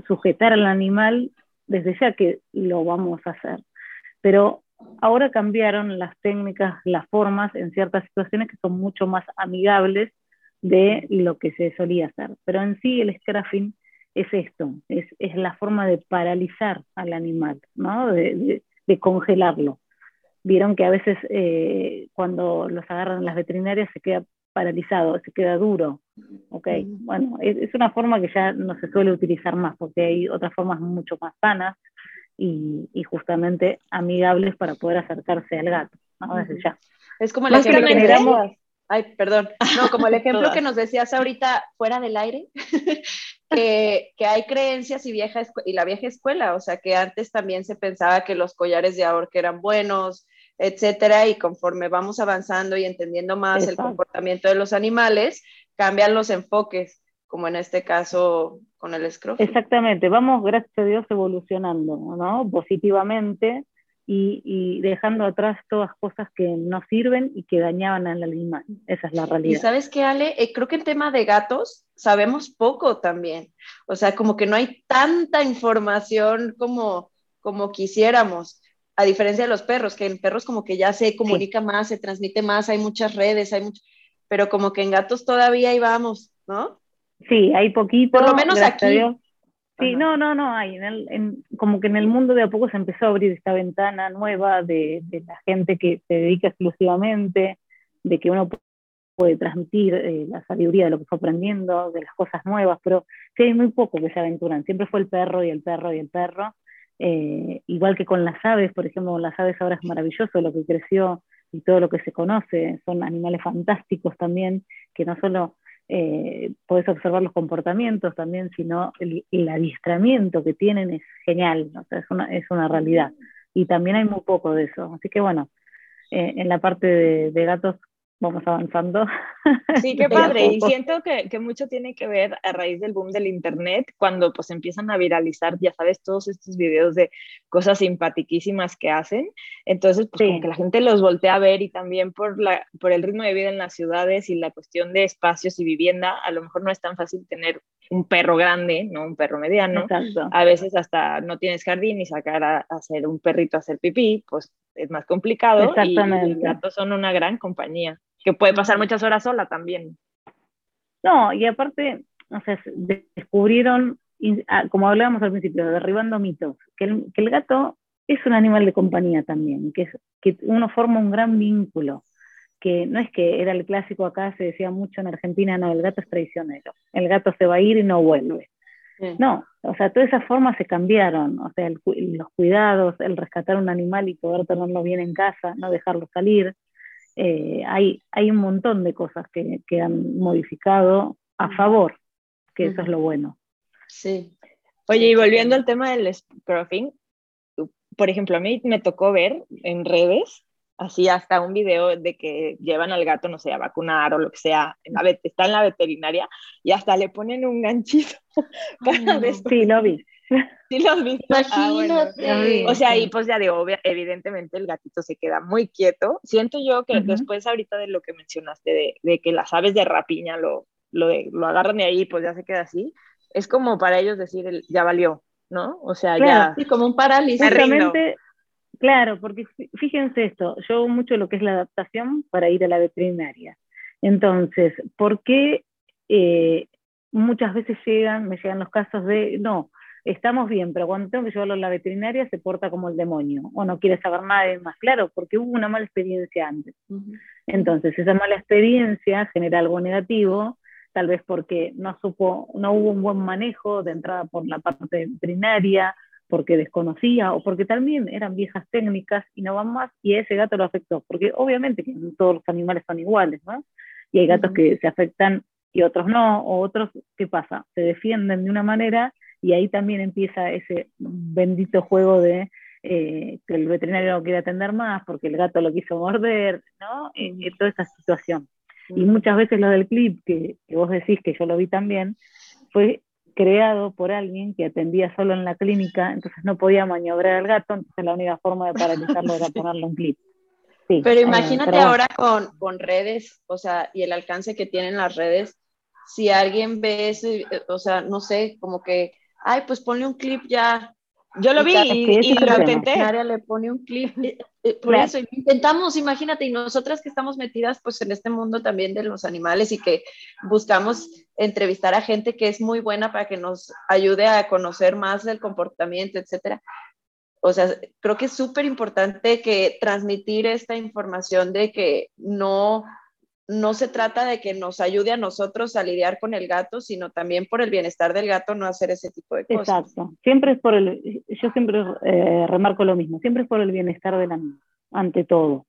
sujetar 0.07 0.53
al 0.53 0.67
animal, 0.67 1.31
desde 1.67 1.97
ya 2.01 2.13
que 2.13 2.41
lo 2.53 2.85
vamos 2.85 3.21
a 3.25 3.31
hacer. 3.31 3.61
Pero 4.21 4.63
ahora 5.01 5.31
cambiaron 5.31 5.99
las 5.99 6.17
técnicas, 6.21 6.81
las 6.85 7.07
formas 7.09 7.55
en 7.55 7.73
ciertas 7.73 8.05
situaciones 8.05 8.49
que 8.49 8.57
son 8.63 8.79
mucho 8.79 9.07
más 9.07 9.25
amigables 9.37 10.13
de 10.63 11.07
lo 11.11 11.39
que 11.39 11.53
se 11.53 11.75
solía 11.77 12.07
hacer. 12.07 12.31
Pero 12.45 12.63
en 12.63 12.81
sí 12.81 13.01
el 13.01 13.17
scrapping 13.21 13.75
es 14.15 14.27
esto, 14.33 14.75
es, 14.89 15.07
es 15.19 15.37
la 15.37 15.55
forma 15.55 15.87
de 15.87 15.99
paralizar 15.99 16.83
al 16.97 17.13
animal, 17.13 17.61
¿no? 17.75 18.13
de, 18.13 18.63
de, 18.87 18.99
congelarlo. 18.99 19.79
Vieron 20.43 20.75
que 20.75 20.85
a 20.85 20.91
veces 20.91 21.17
eh, 21.31 22.09
cuando 22.15 22.69
los 22.69 22.85
agarran 22.89 23.25
las 23.25 23.37
veterinarias 23.37 23.89
se 23.93 24.01
queda 24.01 24.25
paralizado, 24.53 25.21
se 25.21 25.31
queda 25.31 25.57
duro. 25.57 26.01
Okay. 26.49 26.85
Bueno, 26.89 27.39
es, 27.41 27.57
es, 27.59 27.75
una 27.75 27.91
forma 27.91 28.21
que 28.21 28.31
ya 28.35 28.53
no 28.53 28.77
se 28.81 28.91
suele 28.91 29.13
utilizar 29.13 29.55
más 29.55 29.77
porque 29.77 30.03
hay 30.03 30.29
otras 30.29 30.53
formas 30.53 30.81
mucho 30.81 31.17
más 31.21 31.33
sanas 31.41 31.77
y, 32.37 32.89
y 32.93 33.03
justamente 33.05 33.79
amigables 33.91 34.57
para 34.57 34.75
poder 34.75 34.99
acercarse 34.99 35.59
al 35.59 35.71
gato, 35.71 35.97
¿no? 36.21 36.37
Desde 36.37 36.61
ya. 36.61 36.79
Es 37.21 37.33
como 37.33 37.49
la 37.49 37.63
que 37.63 37.73
generamos 37.73 38.53
Ay, 38.89 39.15
perdón. 39.17 39.49
No, 39.77 39.91
como 39.91 40.07
el 40.07 40.15
ejemplo 40.15 40.51
que 40.53 40.61
nos 40.61 40.75
decías 40.75 41.13
ahorita 41.13 41.65
fuera 41.77 42.01
del 42.01 42.17
aire, 42.17 42.47
que, 43.51 44.13
que, 44.17 44.27
hay 44.27 44.45
creencias 44.45 45.05
y, 45.07 45.13
vieja 45.13 45.43
y 45.65 45.73
la 45.75 45.85
vieja 45.85 46.07
escuela, 46.07 46.55
o 46.55 46.61
sea, 46.61 46.79
que 46.79 46.97
antes 46.97 47.31
también 47.31 47.65
se 47.65 47.77
pensaba 47.77 48.23
que 48.23 48.35
los 48.35 48.55
collares 48.55 48.97
de 48.97 49.05
ahorca 49.05 49.39
eran 49.39 49.61
buenos, 49.61 50.27
etcétera, 50.59 51.29
y 51.29 51.37
conforme 51.37 51.89
vamos 51.89 52.19
avanzando 52.19 52.77
y 52.77 52.85
entendiendo 52.85 53.37
más 53.37 53.69
el 53.69 53.77
comportamiento 53.77 54.49
de 54.49 54.57
los 54.57 54.73
animales, 54.73 55.43
cambian 55.77 56.15
los 56.15 56.31
enfoques, 56.31 57.03
como 57.27 57.47
en 57.47 57.57
este 57.57 57.85
caso 57.85 58.61
con 58.79 58.95
el 58.95 59.05
escroto. 59.05 59.43
Exactamente, 59.43 60.09
vamos, 60.09 60.43
gracias 60.43 60.73
a 60.79 60.85
Dios, 60.85 61.07
evolucionando, 61.11 61.97
¿no? 62.17 62.49
Positivamente 62.51 63.65
y, 64.11 64.81
dejando 64.81 65.27
atrás 65.27 65.59
todas 65.69 65.91
cosas 66.01 66.29
que 66.35 66.45
no 66.45 66.81
sirven 66.89 67.31
y 67.35 67.43
que 67.43 67.61
dañaban 67.61 68.07
al 68.07 68.23
animal. 68.23 68.65
Esa 68.87 69.09
es 69.09 69.13
la 69.13 69.27
realidad. 69.27 69.59
Y 69.59 69.61
sabes 69.61 69.91
qué, 69.91 70.03
Ale, 70.03 70.35
eh, 70.39 70.51
creo 70.55 70.67
que 70.67 70.77
en 70.77 70.85
tema 70.85 71.11
de 71.11 71.27
gatos 71.27 71.85
sabemos 71.95 72.49
poco 72.49 73.01
también. 73.01 73.53
O 73.87 73.97
sea, 73.97 74.15
como 74.15 74.35
que 74.35 74.47
no 74.47 74.57
hay 74.57 74.83
tanta 74.87 75.43
información 75.43 76.55
como, 76.57 77.11
como 77.41 77.71
quisiéramos. 77.71 78.63
A 78.97 79.05
diferencia 79.05 79.45
de 79.45 79.51
los 79.51 79.63
perros, 79.63 79.95
que 79.95 80.07
en 80.07 80.19
perros 80.19 80.47
como 80.47 80.65
que 80.65 80.79
ya 80.79 80.95
se 80.95 81.15
comunica 81.15 81.61
más, 81.61 81.89
se 81.89 81.99
transmite 81.99 82.41
más, 82.41 82.71
hay 82.71 82.79
muchas 82.79 83.15
redes, 83.15 83.53
hay 83.53 83.63
mucho, 83.63 83.83
pero 84.27 84.49
como 84.49 84.73
que 84.73 84.83
en 84.83 84.91
gatos 84.91 85.27
todavía 85.27 85.71
ahí 85.71 85.79
vamos, 85.79 86.33
¿no? 86.47 86.81
Sí, 87.29 87.53
hay 87.55 87.71
poquito. 87.71 88.19
Por 88.19 88.27
lo 88.27 88.35
menos 88.35 88.61
aquí. 88.61 89.01
Sí, 89.79 89.95
no, 89.95 90.17
no, 90.17 90.35
no 90.35 90.53
hay. 90.53 90.77
En 90.77 90.85
el, 90.85 91.07
en, 91.11 91.45
como 91.57 91.79
que 91.81 91.87
en 91.87 91.97
el 91.97 92.09
mundo 92.09 92.35
de 92.35 92.43
a 92.43 92.49
poco 92.49 92.69
se 92.69 92.77
empezó 92.77 93.07
a 93.07 93.09
abrir 93.09 93.33
esta 93.33 93.53
ventana 93.53 94.11
nueva 94.11 94.63
de, 94.63 95.01
de, 95.05 95.21
la 95.21 95.39
gente 95.47 95.79
que 95.79 96.03
se 96.09 96.15
dedica 96.15 96.49
exclusivamente, 96.49 97.59
de 98.03 98.19
que 98.19 98.31
uno 98.31 98.49
puede 99.19 99.37
transmitir 99.37 99.95
eh, 99.95 100.27
la 100.29 100.45
sabiduría 100.45 100.85
de 100.85 100.91
lo 100.91 100.99
que 101.01 101.05
fue 101.05 101.19
aprendiendo, 101.19 101.91
de 101.91 102.03
las 102.03 102.15
cosas 102.15 102.41
nuevas, 102.45 102.79
pero 102.85 103.05
sí 103.37 103.43
hay 103.43 103.53
muy 103.55 103.69
poco 103.73 103.99
que 103.99 104.11
se 104.11 104.21
aventuran. 104.21 104.65
Siempre 104.65 104.87
fue 104.87 105.01
el 105.01 105.09
perro 105.09 105.43
y 105.43 105.51
el 105.51 105.61
perro 105.61 105.93
y 105.93 105.99
el 105.99 106.09
perro. 106.09 106.55
Eh, 107.01 107.63
igual 107.67 107.97
que 107.97 108.05
con 108.05 108.25
las 108.25 108.37
aves, 108.45 108.73
por 108.73 108.87
ejemplo, 108.87 109.13
con 109.13 109.23
las 109.23 109.39
aves 109.39 109.57
ahora 109.61 109.75
es 109.77 109.85
maravilloso 109.85 110.41
lo 110.41 110.53
que 110.53 110.65
creció 110.65 111.23
y 111.53 111.61
todo 111.63 111.81
lo 111.81 111.89
que 111.89 111.99
se 112.01 112.13
conoce. 112.13 112.81
Son 112.85 113.03
animales 113.03 113.43
fantásticos 113.43 114.17
también, 114.17 114.65
que 114.95 115.05
no 115.05 115.17
solo 115.21 115.57
eh, 115.89 116.53
podés 116.67 116.89
observar 116.89 117.23
los 117.23 117.33
comportamientos 117.33 118.15
también, 118.15 118.51
sino 118.55 118.93
el, 119.01 119.49
adiestramiento 119.49 120.45
que 120.45 120.55
tienen 120.55 120.91
es 120.91 121.03
genial, 121.25 121.71
es, 121.91 122.05
una, 122.11 122.25
es 122.37 122.45
una 122.51 122.69
realidad. 122.69 123.13
Y 123.55 123.67
también 123.67 123.97
hay 123.97 124.05
muy 124.05 124.21
poco 124.21 124.55
de 124.55 124.65
eso. 124.65 124.95
Así 124.95 125.09
que 125.09 125.21
bueno, 125.21 125.49
eh, 126.11 126.35
en 126.37 126.49
la 126.49 126.59
parte 126.59 126.87
de, 126.87 127.45
gatos 127.45 127.77
vamos 128.21 128.43
avanzando. 128.47 129.07
Sí, 129.81 129.97
qué 129.97 130.11
padre. 130.11 130.45
Y 130.45 130.61
siento 130.61 131.01
que, 131.03 131.31
que, 131.31 131.39
mucho 131.39 131.69
tiene 131.69 131.95
que 131.95 132.07
ver 132.07 132.37
a 132.43 132.53
raíz 132.53 132.81
del 132.81 132.93
boom 132.93 133.13
del 133.13 133.27
Internet, 133.27 133.87
cuando 133.97 134.31
pues 134.33 134.51
empiezan 134.51 134.91
a 134.91 134.99
viralizar, 134.99 135.57
ya 135.59 135.73
sabes, 135.73 136.03
todos 136.03 136.29
estos 136.29 136.59
videos 136.59 136.95
de 136.95 137.11
cosas 137.49 137.79
simpatiquísimas 137.79 138.77
que 138.77 138.91
hacen. 138.91 139.31
Entonces, 139.65 140.07
pues 140.11 140.29
como 140.29 140.41
que 140.43 140.49
la 140.49 140.55
gente 140.55 140.83
los 140.83 141.01
voltea 141.01 141.37
a 141.37 141.39
ver 141.39 141.63
y 141.63 141.71
también 141.71 142.13
por, 142.13 142.39
la, 142.39 142.67
por 142.79 142.93
el 142.93 143.03
ritmo 143.03 143.23
de 143.23 143.33
vida 143.33 143.49
en 143.49 143.57
las 143.57 143.73
ciudades 143.75 144.29
y 144.29 144.35
la 144.35 144.51
cuestión 144.51 144.93
de 144.93 145.05
espacios 145.05 145.59
y 145.59 145.65
vivienda, 145.65 146.15
a 146.23 146.31
lo 146.31 146.43
mejor 146.43 146.63
no 146.63 146.71
es 146.71 146.81
tan 146.81 146.97
fácil 146.97 147.27
tener 147.27 147.63
un 147.91 148.05
perro 148.05 148.37
grande, 148.37 148.85
¿no? 148.91 149.05
Un 149.05 149.17
perro 149.17 149.39
mediano. 149.39 149.87
A 150.31 150.45
veces 150.45 150.77
hasta 150.77 151.21
no 151.21 151.39
tienes 151.39 151.65
jardín 151.65 152.01
y 152.01 152.07
sacar 152.07 152.45
a, 152.45 152.67
hacer 152.69 153.07
un 153.07 153.19
perrito 153.19 153.57
a 153.57 153.61
hacer 153.61 153.79
pipí, 153.79 154.25
pues 154.29 154.53
es 154.75 154.91
más 154.91 155.07
complicado. 155.07 155.65
Exactamente. 155.65 156.27
Y 156.27 156.35
los 156.35 156.43
gatos 156.43 156.75
son 156.75 156.93
una 156.93 157.13
gran 157.13 157.39
compañía, 157.39 158.01
que 158.25 158.33
puede 158.33 158.55
pasar 158.55 158.79
muchas 158.79 159.03
horas 159.03 159.23
sola 159.23 159.47
también. 159.47 159.97
No, 161.03 161.33
y 161.33 161.47
aparte, 161.47 162.05
o 162.31 162.41
sea, 162.41 162.61
descubrieron, 162.75 163.99
ah, 164.49 164.65
como 164.69 164.89
hablábamos 164.89 165.23
al 165.23 165.31
principio, 165.31 165.67
derribando 165.67 166.19
mitos, 166.19 166.57
que 166.77 166.85
el, 166.85 167.07
que 167.15 167.23
el 167.23 167.31
gato 167.31 167.79
es 168.07 168.25
un 168.27 168.33
animal 168.33 168.65
de 168.65 168.73
compañía 168.73 169.23
también, 169.23 169.73
que, 169.73 169.83
es, 169.83 169.99
que 170.21 170.37
uno 170.43 170.69
forma 170.71 170.99
un 170.99 171.11
gran 171.11 171.39
vínculo 171.39 172.05
que 172.61 172.87
no 172.87 172.99
es 172.99 173.11
que 173.13 173.41
era 173.41 173.53
el 173.53 173.65
clásico 173.65 174.05
acá, 174.05 174.35
se 174.37 174.45
decía 174.45 174.71
mucho 174.71 175.01
en 175.01 175.09
Argentina, 175.09 175.59
no, 175.59 175.73
el 175.73 175.83
gato 175.83 176.01
es 176.01 176.09
traicionero, 176.09 176.73
el 176.93 177.09
gato 177.09 177.33
se 177.39 177.47
va 177.47 177.57
a 177.57 177.61
ir 177.61 177.77
y 177.77 177.83
no 177.83 178.03
vuelve. 178.03 178.51
No, 179.21 179.45
o 179.61 179.77
sea, 179.77 179.91
todas 179.91 180.09
esas 180.09 180.25
formas 180.25 180.57
se 180.57 180.65
cambiaron, 180.65 181.39
o 181.39 181.53
sea, 181.53 181.71
los 181.71 182.29
cuidados, 182.35 182.97
el 182.99 183.17
rescatar 183.17 183.57
un 183.57 183.69
animal 183.69 184.09
y 184.09 184.15
poder 184.15 184.45
tenerlo 184.45 184.83
bien 184.83 184.99
en 184.99 185.15
casa, 185.15 185.55
no 185.57 185.71
dejarlo 185.71 186.09
salir, 186.13 186.57
eh, 187.21 187.65
hay, 187.67 188.01
hay 188.13 188.31
un 188.31 188.37
montón 188.37 188.85
de 188.85 188.95
cosas 188.95 189.27
que, 189.33 189.61
que 189.67 189.81
han 189.81 190.19
modificado 190.19 191.19
a 191.37 191.51
favor, 191.51 191.99
que 192.55 192.67
eso 192.67 192.83
es 192.83 192.89
lo 192.89 193.01
bueno. 193.01 193.39
Sí. 193.89 194.39
Oye, 194.87 195.11
y 195.11 195.15
volviendo 195.17 195.57
al 195.57 195.65
tema 195.65 195.91
del 195.91 196.15
scruffing, 196.15 196.93
por 197.97 198.09
ejemplo, 198.09 198.37
a 198.37 198.41
mí 198.41 198.61
me 198.63 198.81
tocó 198.81 199.11
ver 199.11 199.45
en 199.51 199.85
redes 199.85 200.45
así 200.77 201.09
hasta 201.09 201.41
un 201.41 201.55
video 201.55 201.97
de 201.97 202.17
que 202.17 202.57
llevan 202.61 202.93
al 202.93 203.05
gato, 203.05 203.29
no 203.29 203.41
sé, 203.41 203.53
a 203.53 203.59
vacunar 203.59 204.15
o 204.15 204.19
lo 204.19 204.31
que 204.31 204.39
sea, 204.39 204.79
está 205.25 205.47
en 205.47 205.53
la 205.53 205.63
veterinaria 205.63 206.29
y 206.63 206.71
hasta 206.71 206.97
le 206.97 207.09
ponen 207.09 207.45
un 207.45 207.63
ganchito 207.63 208.15
para 208.85 209.33
Sí, 209.33 209.67
lo 209.67 209.83
vi. 209.83 210.07
Sí, 210.71 210.81
lo 210.81 211.03
vi. 211.03 211.19
Ah, 211.31 212.45
o 212.67 212.75
sea, 212.75 212.95
y 212.95 213.09
pues 213.09 213.27
ya 213.27 213.39
digo, 213.39 213.65
evidentemente 213.85 214.59
el 214.59 214.67
gatito 214.67 215.01
se 215.01 215.17
queda 215.17 215.41
muy 215.41 215.69
quieto. 215.69 216.21
Siento 216.25 216.59
yo 216.63 216.85
que 216.85 217.01
después 217.01 217.47
ahorita 217.47 217.79
de 217.79 217.87
lo 217.87 218.03
que 218.03 218.13
mencionaste, 218.13 218.99
de, 219.03 219.21
que 219.21 219.33
las 219.33 219.55
aves 219.55 219.73
de 219.73 219.87
rapiña 219.87 220.37
lo, 220.37 220.67
lo, 220.93 221.09
lo 221.33 221.47
agarran 221.47 221.81
y 221.81 221.85
ahí 221.85 222.05
pues 222.05 222.23
ya 222.23 222.35
se 222.35 222.45
queda 222.45 222.61
así, 222.61 222.93
es 223.33 223.49
como 223.49 223.79
para 223.79 223.99
ellos 223.99 224.19
decir, 224.19 224.47
el, 224.47 224.65
ya 224.69 224.85
valió, 224.85 225.23
¿no? 225.49 225.79
O 225.83 225.95
sea, 225.95 226.19
ya... 226.19 226.55
Sí, 226.57 226.65
como 226.67 226.85
un 226.85 226.97
parálisis. 226.97 227.41
Claro, 228.79 229.19
porque 229.21 229.45
fíjense 229.75 230.27
esto, 230.27 230.55
yo 230.69 230.77
hago 230.77 230.89
mucho 230.89 231.17
lo 231.17 231.29
que 231.29 231.37
es 231.37 231.43
la 231.43 231.53
adaptación 231.53 232.25
para 232.31 232.49
ir 232.49 232.63
a 232.65 232.69
la 232.69 232.79
veterinaria. 232.79 233.57
Entonces, 234.03 234.73
¿por 234.97 235.23
qué 235.23 235.65
eh, 236.09 236.69
muchas 237.11 237.55
veces 237.55 237.77
llegan, 237.85 238.29
me 238.29 238.37
llegan 238.37 238.61
los 238.61 238.71
casos 238.71 239.05
de, 239.05 239.39
no, 239.39 239.71
estamos 240.11 240.49
bien, 240.49 240.73
pero 240.73 240.87
cuando 240.87 241.11
tengo 241.11 241.25
que 241.25 241.31
llevarlo 241.31 241.55
a 241.55 241.59
la 241.59 241.69
veterinaria 241.69 242.29
se 242.29 242.39
porta 242.39 242.71
como 242.71 242.89
el 242.89 242.97
demonio 242.97 243.51
o 243.55 243.65
no 243.65 243.79
quiere 243.79 244.01
saber 244.01 244.23
nada 244.23 244.45
de 244.45 244.59
más? 244.59 244.77
Claro, 244.79 245.11
porque 245.15 245.39
hubo 245.39 245.51
una 245.53 245.69
mala 245.69 245.85
experiencia 245.85 246.49
antes. 246.49 246.75
Entonces, 247.47 247.99
esa 247.99 248.15
mala 248.15 248.37
experiencia 248.37 249.27
genera 249.33 249.59
algo 249.59 249.81
negativo, 249.81 250.59
tal 250.93 251.09
vez 251.09 251.23
porque 251.27 251.73
no, 251.77 251.99
supo, 252.01 252.49
no 252.55 252.73
hubo 252.73 252.91
un 252.91 253.03
buen 253.03 253.19
manejo 253.19 253.83
de 253.83 253.93
entrada 253.93 254.25
por 254.25 254.47
la 254.47 254.59
parte 254.59 255.07
veterinaria, 255.07 255.95
porque 256.29 256.57
desconocía 256.57 257.33
o 257.33 257.43
porque 257.43 257.65
también 257.65 258.09
eran 258.09 258.37
viejas 258.37 258.65
técnicas 258.71 259.25
y 259.35 259.43
no 259.43 259.55
van 259.55 259.73
más 259.73 259.91
y 260.03 260.15
ese 260.15 260.37
gato 260.37 260.57
lo 260.57 260.65
afectó, 260.65 261.03
porque 261.07 261.33
obviamente 261.35 261.83
que 261.83 261.95
todos 262.17 262.37
los 262.37 262.45
animales 262.47 262.85
son 262.87 262.99
iguales, 262.99 263.41
¿no? 263.47 263.65
Y 264.13 264.21
hay 264.21 264.27
gatos 264.27 264.53
que 264.53 264.79
se 264.79 264.87
afectan 264.87 265.43
y 265.73 265.83
otros 265.83 266.07
no, 266.07 266.41
o 266.43 266.61
otros, 266.61 266.91
¿qué 267.17 267.27
pasa? 267.27 267.67
Se 267.75 267.81
defienden 267.81 268.45
de 268.45 268.51
una 268.51 268.63
manera 268.63 269.13
y 269.41 269.53
ahí 269.53 269.69
también 269.69 270.01
empieza 270.01 270.51
ese 270.51 270.91
bendito 270.99 271.83
juego 271.83 272.21
de 272.21 272.51
eh, 272.83 273.39
que 273.47 273.55
el 273.55 273.67
veterinario 273.67 274.13
no 274.13 274.23
quiere 274.23 274.39
atender 274.39 274.73
más 274.73 275.03
porque 275.05 275.27
el 275.27 275.37
gato 275.37 275.61
lo 275.61 275.73
quiso 275.73 275.99
morder, 275.99 276.63
¿no? 276.81 277.11
Y, 277.15 277.51
toda 277.57 277.71
esa 277.71 277.85
situación. 277.85 278.49
Y 278.89 279.05
muchas 279.05 279.37
veces 279.37 279.61
lo 279.61 279.69
del 279.69 279.87
clip, 279.87 280.23
que, 280.25 280.57
que, 280.67 280.77
vos 280.77 280.89
decís 280.89 281.19
que 281.23 281.35
yo 281.39 281.45
lo 281.45 281.57
vi 281.57 281.67
también, 281.67 282.17
fue 282.73 283.03
creado 283.39 283.93
por 283.93 284.11
alguien 284.11 284.53
que 284.53 284.65
atendía 284.65 285.15
solo 285.15 285.33
en 285.33 285.45
la 285.45 285.55
clínica, 285.55 286.13
entonces 286.13 286.43
no 286.45 286.59
podía 286.59 286.87
maniobrar 286.87 287.37
al 287.37 287.47
gato, 287.47 287.75
entonces 287.75 288.05
la 288.05 288.15
única 288.15 288.37
forma 288.39 288.67
de 288.67 288.75
paralizarlo 288.75 289.33
era 289.35 289.49
ponerle 289.55 289.87
un 289.87 289.95
clip. 289.95 290.19
pero 290.89 291.21
eh, 291.21 291.23
imagínate 291.23 291.79
ahora 291.79 292.09
con, 292.17 292.59
con, 292.59 292.81
redes, 292.81 293.41
o 293.47 293.57
sea, 293.57 293.91
y 293.95 294.03
el 294.03 294.13
alcance 294.13 294.57
que 294.57 294.67
tienen 294.67 294.97
las 294.97 295.15
redes, 295.15 295.57
si 296.09 296.31
alguien 296.31 296.81
ve 296.81 297.11
eso, 297.11 297.29
eh, 297.29 297.47
o 297.69 297.79
sea, 297.79 298.01
no 298.01 298.21
sé, 298.21 298.57
como 298.59 298.83
que, 298.83 299.13
ay, 299.45 299.63
pues 299.67 299.81
ponle 299.81 300.07
un 300.07 300.15
clip 300.15 300.43
ya, 300.49 300.95
yo 301.41 301.53
lo 301.53 301.63
vi 301.63 301.77
y, 301.77 302.35
lo 302.35 302.59
intenté. 302.59 303.25
le 303.25 303.39
pone 303.39 303.71
un 303.71 303.85
clip. 303.85 304.17
Eh, 304.19 304.39
eh, 304.63 304.75
por 304.75 304.95
eso 304.95 305.19
intentamos, 305.31 305.97
imagínate, 305.97 306.45
y 306.45 306.51
nosotras 306.51 307.01
que 307.01 307.09
estamos 307.09 307.37
metidas 307.37 307.81
pues 307.83 308.01
en 308.03 308.13
este 308.13 308.31
mundo 308.31 308.63
también 308.63 308.95
de 308.95 309.03
los 309.03 309.25
animales 309.25 309.71
y 309.73 309.79
que 309.79 310.03
buscamos 310.43 311.09
entrevistar 311.37 311.95
a 311.95 312.01
gente 312.01 312.37
que 312.37 312.49
es 312.49 312.61
muy 312.61 312.81
buena 312.81 313.13
para 313.13 313.29
que 313.29 313.37
nos 313.37 313.73
ayude 313.89 314.27
a 314.27 314.49
conocer 314.49 314.97
más 314.97 315.25
del 315.25 315.39
comportamiento, 315.39 316.19
etcétera. 316.19 316.63
O 317.41 317.53
sea, 317.53 317.73
creo 318.01 318.17
que 318.17 318.25
es 318.25 318.33
súper 318.33 318.65
importante 318.65 319.41
que 319.41 319.79
transmitir 319.81 320.47
esta 320.47 320.77
información 320.77 321.53
de 321.53 321.71
que 321.71 322.11
no 322.17 322.85
no 323.49 323.73
se 323.73 323.89
trata 323.89 324.27
de 324.27 324.41
que 324.41 324.53
nos 324.53 324.79
ayude 324.79 325.11
a 325.11 325.17
nosotros 325.17 325.75
a 325.75 325.83
lidiar 325.83 326.19
con 326.21 326.35
el 326.35 326.47
gato, 326.47 326.83
sino 326.83 327.11
también 327.11 327.47
por 327.47 327.63
el 327.63 327.71
bienestar 327.71 328.13
del 328.13 328.29
gato 328.29 328.55
no 328.55 328.67
hacer 328.67 328.91
ese 328.91 329.11
tipo 329.11 329.37
de 329.37 329.47
cosas. 329.47 329.87
Exacto. 329.87 330.13
Siempre 330.23 330.53
es 330.53 330.61
por 330.61 330.75
el, 330.75 331.23
yo 331.27 331.51
siempre 331.53 331.83
eh, 332.05 332.47
remarco 332.47 332.85
lo 332.85 332.95
mismo, 332.95 333.19
siempre 333.21 333.45
es 333.45 333.49
por 333.49 333.63
el 333.63 333.73
bienestar 333.73 334.19
del 334.19 334.33
animal, 334.33 334.61
ante 334.93 335.25
todo. 335.25 335.65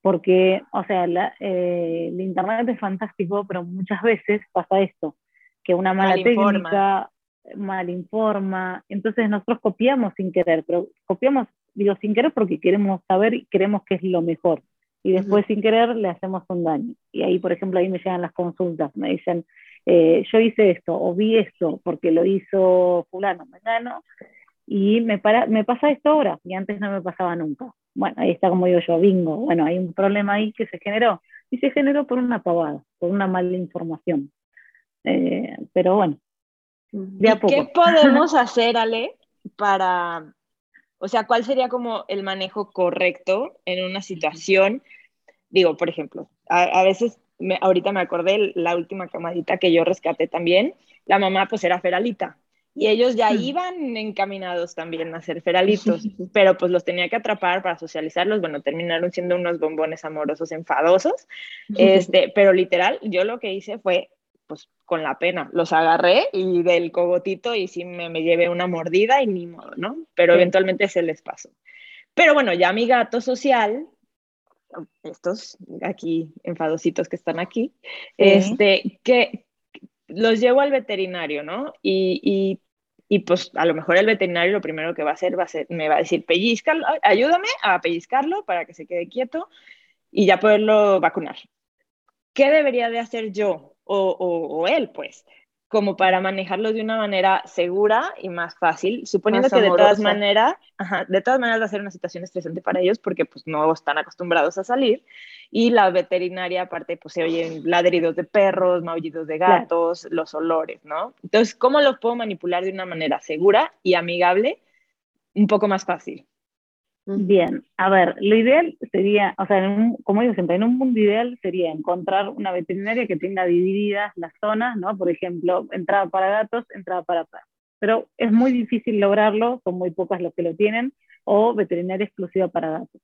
Porque, 0.00 0.62
o 0.72 0.84
sea, 0.84 1.08
la, 1.08 1.34
eh, 1.40 2.10
el 2.12 2.20
internet 2.20 2.68
es 2.68 2.78
fantástico, 2.78 3.44
pero 3.48 3.64
muchas 3.64 4.00
veces 4.00 4.40
pasa 4.52 4.80
esto, 4.80 5.16
que 5.64 5.74
una 5.74 5.92
mala 5.92 6.14
técnica 6.14 7.10
mal 7.56 7.90
informa, 7.90 8.84
entonces 8.88 9.28
nosotros 9.28 9.58
copiamos 9.60 10.12
sin 10.16 10.30
querer, 10.30 10.62
pero 10.64 10.86
copiamos, 11.04 11.48
digo, 11.74 11.96
sin 12.00 12.14
querer 12.14 12.32
porque 12.32 12.60
queremos 12.60 13.00
saber 13.08 13.34
y 13.34 13.46
queremos 13.46 13.82
que 13.84 13.96
es 13.96 14.02
lo 14.04 14.22
mejor 14.22 14.62
y 15.02 15.12
después 15.12 15.46
sin 15.46 15.62
querer 15.62 15.96
le 15.96 16.08
hacemos 16.08 16.44
un 16.48 16.64
daño. 16.64 16.94
Y 17.12 17.22
ahí, 17.22 17.38
por 17.38 17.52
ejemplo, 17.52 17.78
ahí 17.78 17.88
me 17.88 17.98
llegan 17.98 18.22
las 18.22 18.32
consultas, 18.32 18.94
me 18.96 19.10
dicen, 19.10 19.44
eh, 19.86 20.24
yo 20.30 20.40
hice 20.40 20.70
esto 20.70 21.00
o 21.00 21.14
vi 21.14 21.38
esto 21.38 21.80
porque 21.82 22.10
lo 22.10 22.24
hizo 22.24 23.06
fulano, 23.10 23.46
gano 23.64 24.02
y 24.70 25.00
me, 25.00 25.18
para, 25.18 25.46
me 25.46 25.64
pasa 25.64 25.90
esto 25.90 26.10
ahora, 26.10 26.38
y 26.44 26.52
antes 26.52 26.78
no 26.78 26.90
me 26.90 27.00
pasaba 27.00 27.34
nunca. 27.34 27.72
Bueno, 27.94 28.16
ahí 28.18 28.32
está 28.32 28.50
como 28.50 28.66
digo 28.66 28.80
yo, 28.86 29.00
bingo. 29.00 29.36
Bueno, 29.38 29.64
hay 29.64 29.78
un 29.78 29.94
problema 29.94 30.34
ahí 30.34 30.52
que 30.52 30.66
se 30.66 30.78
generó. 30.78 31.22
Y 31.50 31.56
se 31.56 31.70
generó 31.70 32.06
por 32.06 32.18
una 32.18 32.42
pavada, 32.42 32.84
por 32.98 33.10
una 33.10 33.26
mala 33.26 33.56
información. 33.56 34.30
Eh, 35.04 35.56
pero 35.72 35.96
bueno, 35.96 36.18
de 36.92 37.30
a 37.30 37.36
poco. 37.36 37.48
¿Qué 37.48 37.70
podemos 37.72 38.34
hacer, 38.34 38.76
Ale, 38.76 39.16
para 39.56 40.34
o 40.98 41.08
sea, 41.08 41.26
¿cuál 41.26 41.44
sería 41.44 41.68
como 41.68 42.04
el 42.08 42.22
manejo 42.22 42.70
correcto 42.70 43.60
en 43.64 43.84
una 43.84 44.02
situación? 44.02 44.82
Digo, 45.50 45.76
por 45.76 45.88
ejemplo, 45.88 46.28
a, 46.48 46.82
veces, 46.82 47.18
ahorita 47.60 47.92
me 47.92 48.00
acordé 48.00 48.52
la 48.54 48.76
última 48.76 49.08
camadita 49.08 49.58
que 49.58 49.72
yo 49.72 49.84
rescaté 49.84 50.26
también, 50.26 50.74
la 51.06 51.18
mamá 51.18 51.46
pues 51.48 51.64
era 51.64 51.80
feralita. 51.80 52.38
y 52.74 52.88
ellos 52.88 53.16
ya 53.16 53.30
hmm. 53.30 53.40
iban 53.40 53.96
encaminados 53.96 54.74
también 54.74 55.14
a 55.14 55.22
ser 55.22 55.40
feralitos, 55.40 56.02
pero 56.32 56.56
pues 56.58 56.70
los 56.70 56.84
tenía 56.84 57.08
que 57.08 57.16
atrapar 57.16 57.62
para 57.62 57.78
socializarlos, 57.78 58.40
bueno, 58.40 58.60
terminaron 58.62 59.12
siendo 59.12 59.36
unos 59.36 59.58
bombones 59.58 60.04
amorosos 60.04 60.52
enfadosos, 60.52 61.28
este, 61.76 62.30
pero 62.34 62.52
literal, 62.52 62.98
yo 63.02 63.24
lo 63.24 63.38
que 63.38 63.52
hice 63.52 63.78
fue, 63.78 64.10
pues 64.48 64.68
con 64.84 65.04
la 65.04 65.18
pena, 65.18 65.48
los 65.52 65.72
agarré 65.72 66.28
y 66.32 66.62
del 66.62 66.90
cogotito 66.90 67.54
y 67.54 67.68
sí 67.68 67.84
me, 67.84 68.08
me 68.08 68.22
llevé 68.22 68.48
una 68.48 68.66
mordida 68.66 69.22
y 69.22 69.28
ni 69.28 69.46
modo, 69.46 69.72
¿no? 69.76 69.98
Pero 70.14 70.34
eventualmente 70.34 70.88
se 70.88 71.02
les 71.02 71.22
pasó. 71.22 71.50
Pero 72.14 72.34
bueno, 72.34 72.52
ya 72.52 72.72
mi 72.72 72.88
gato 72.88 73.20
social, 73.20 73.86
estos 75.04 75.56
aquí 75.82 76.32
enfadositos 76.42 77.08
que 77.08 77.16
están 77.16 77.38
aquí, 77.38 77.72
este, 78.16 78.98
que 79.04 79.44
los 80.08 80.40
llevo 80.40 80.62
al 80.62 80.72
veterinario, 80.72 81.42
¿no? 81.42 81.74
Y, 81.82 82.58
y, 83.08 83.18
pues 83.20 83.50
a 83.54 83.64
lo 83.66 83.74
mejor 83.74 83.98
el 83.98 84.06
veterinario 84.06 84.52
lo 84.52 84.60
primero 84.60 84.94
que 84.94 85.04
va 85.04 85.10
a 85.10 85.14
hacer 85.14 85.38
va 85.38 85.44
a 85.44 85.48
ser, 85.48 85.66
me 85.70 85.88
va 85.88 85.96
a 85.96 85.98
decir, 85.98 86.24
pellizcalo, 86.26 86.84
ayúdame 87.02 87.48
a 87.62 87.80
pellizcarlo 87.80 88.44
para 88.44 88.64
que 88.64 88.74
se 88.74 88.86
quede 88.86 89.08
quieto 89.08 89.48
y 90.10 90.26
ya 90.26 90.40
poderlo 90.40 91.00
vacunar. 91.00 91.36
¿Qué 92.32 92.50
debería 92.50 92.90
de 92.90 92.98
hacer 92.98 93.32
yo 93.32 93.76
o, 93.88 94.10
o, 94.10 94.60
o 94.60 94.68
él, 94.68 94.90
pues? 94.90 95.24
como 95.68 95.96
para 95.96 96.20
manejarlo 96.20 96.72
de 96.72 96.80
una 96.80 96.96
manera 96.96 97.42
segura 97.44 98.14
y 98.20 98.30
más 98.30 98.56
fácil, 98.56 99.06
suponiendo 99.06 99.50
que 99.50 99.60
de 99.60 99.68
todas 99.68 100.00
maneras, 100.00 100.54
de 101.08 101.20
todas 101.20 101.38
maneras 101.38 101.60
va 101.60 101.66
a 101.66 101.68
ser 101.68 101.82
una 101.82 101.90
situación 101.90 102.24
estresante 102.24 102.62
para 102.62 102.80
ellos 102.80 102.98
porque 102.98 103.26
pues 103.26 103.46
no 103.46 103.70
están 103.70 103.98
acostumbrados 103.98 104.56
a 104.56 104.64
salir 104.64 105.04
y 105.50 105.70
la 105.70 105.90
veterinaria 105.90 106.62
aparte 106.62 106.96
pues 106.96 107.12
se 107.14 107.22
oyen 107.22 107.62
ladridos 107.64 108.16
de 108.16 108.24
perros, 108.24 108.82
maullidos 108.82 109.26
de 109.26 109.36
gatos, 109.36 110.08
los 110.10 110.32
olores, 110.34 110.82
¿no? 110.84 111.14
Entonces, 111.22 111.54
¿cómo 111.54 111.82
los 111.82 111.98
puedo 111.98 112.16
manipular 112.16 112.64
de 112.64 112.72
una 112.72 112.86
manera 112.86 113.20
segura 113.20 113.74
y 113.82 113.92
amigable? 113.92 114.62
Un 115.34 115.46
poco 115.46 115.68
más 115.68 115.84
fácil. 115.84 116.26
Bien, 117.10 117.64
a 117.78 117.88
ver, 117.88 118.16
lo 118.20 118.36
ideal 118.36 118.76
sería, 118.92 119.34
o 119.38 119.46
sea, 119.46 119.62
como 120.04 120.20
digo 120.20 120.34
siempre, 120.34 120.56
en 120.56 120.62
un 120.62 120.76
mundo 120.76 121.00
ideal 121.00 121.38
sería 121.40 121.70
encontrar 121.72 122.28
una 122.28 122.52
veterinaria 122.52 123.06
que 123.06 123.16
tenga 123.16 123.46
divididas 123.46 124.12
las 124.16 124.30
zonas, 124.42 124.76
¿no? 124.76 124.94
Por 124.96 125.10
ejemplo, 125.10 125.66
entrada 125.72 126.06
para 126.10 126.28
gatos, 126.28 126.66
entrada 126.74 127.02
para 127.04 127.24
perros. 127.24 127.48
Pero 127.78 128.08
es 128.18 128.30
muy 128.30 128.52
difícil 128.52 129.00
lograrlo, 129.00 129.62
son 129.64 129.78
muy 129.78 129.90
pocas 129.90 130.20
los 130.20 130.34
que 130.34 130.42
lo 130.42 130.54
tienen, 130.54 130.92
o 131.24 131.54
veterinaria 131.54 132.04
exclusiva 132.04 132.48
para 132.48 132.72
gatos. 132.72 133.00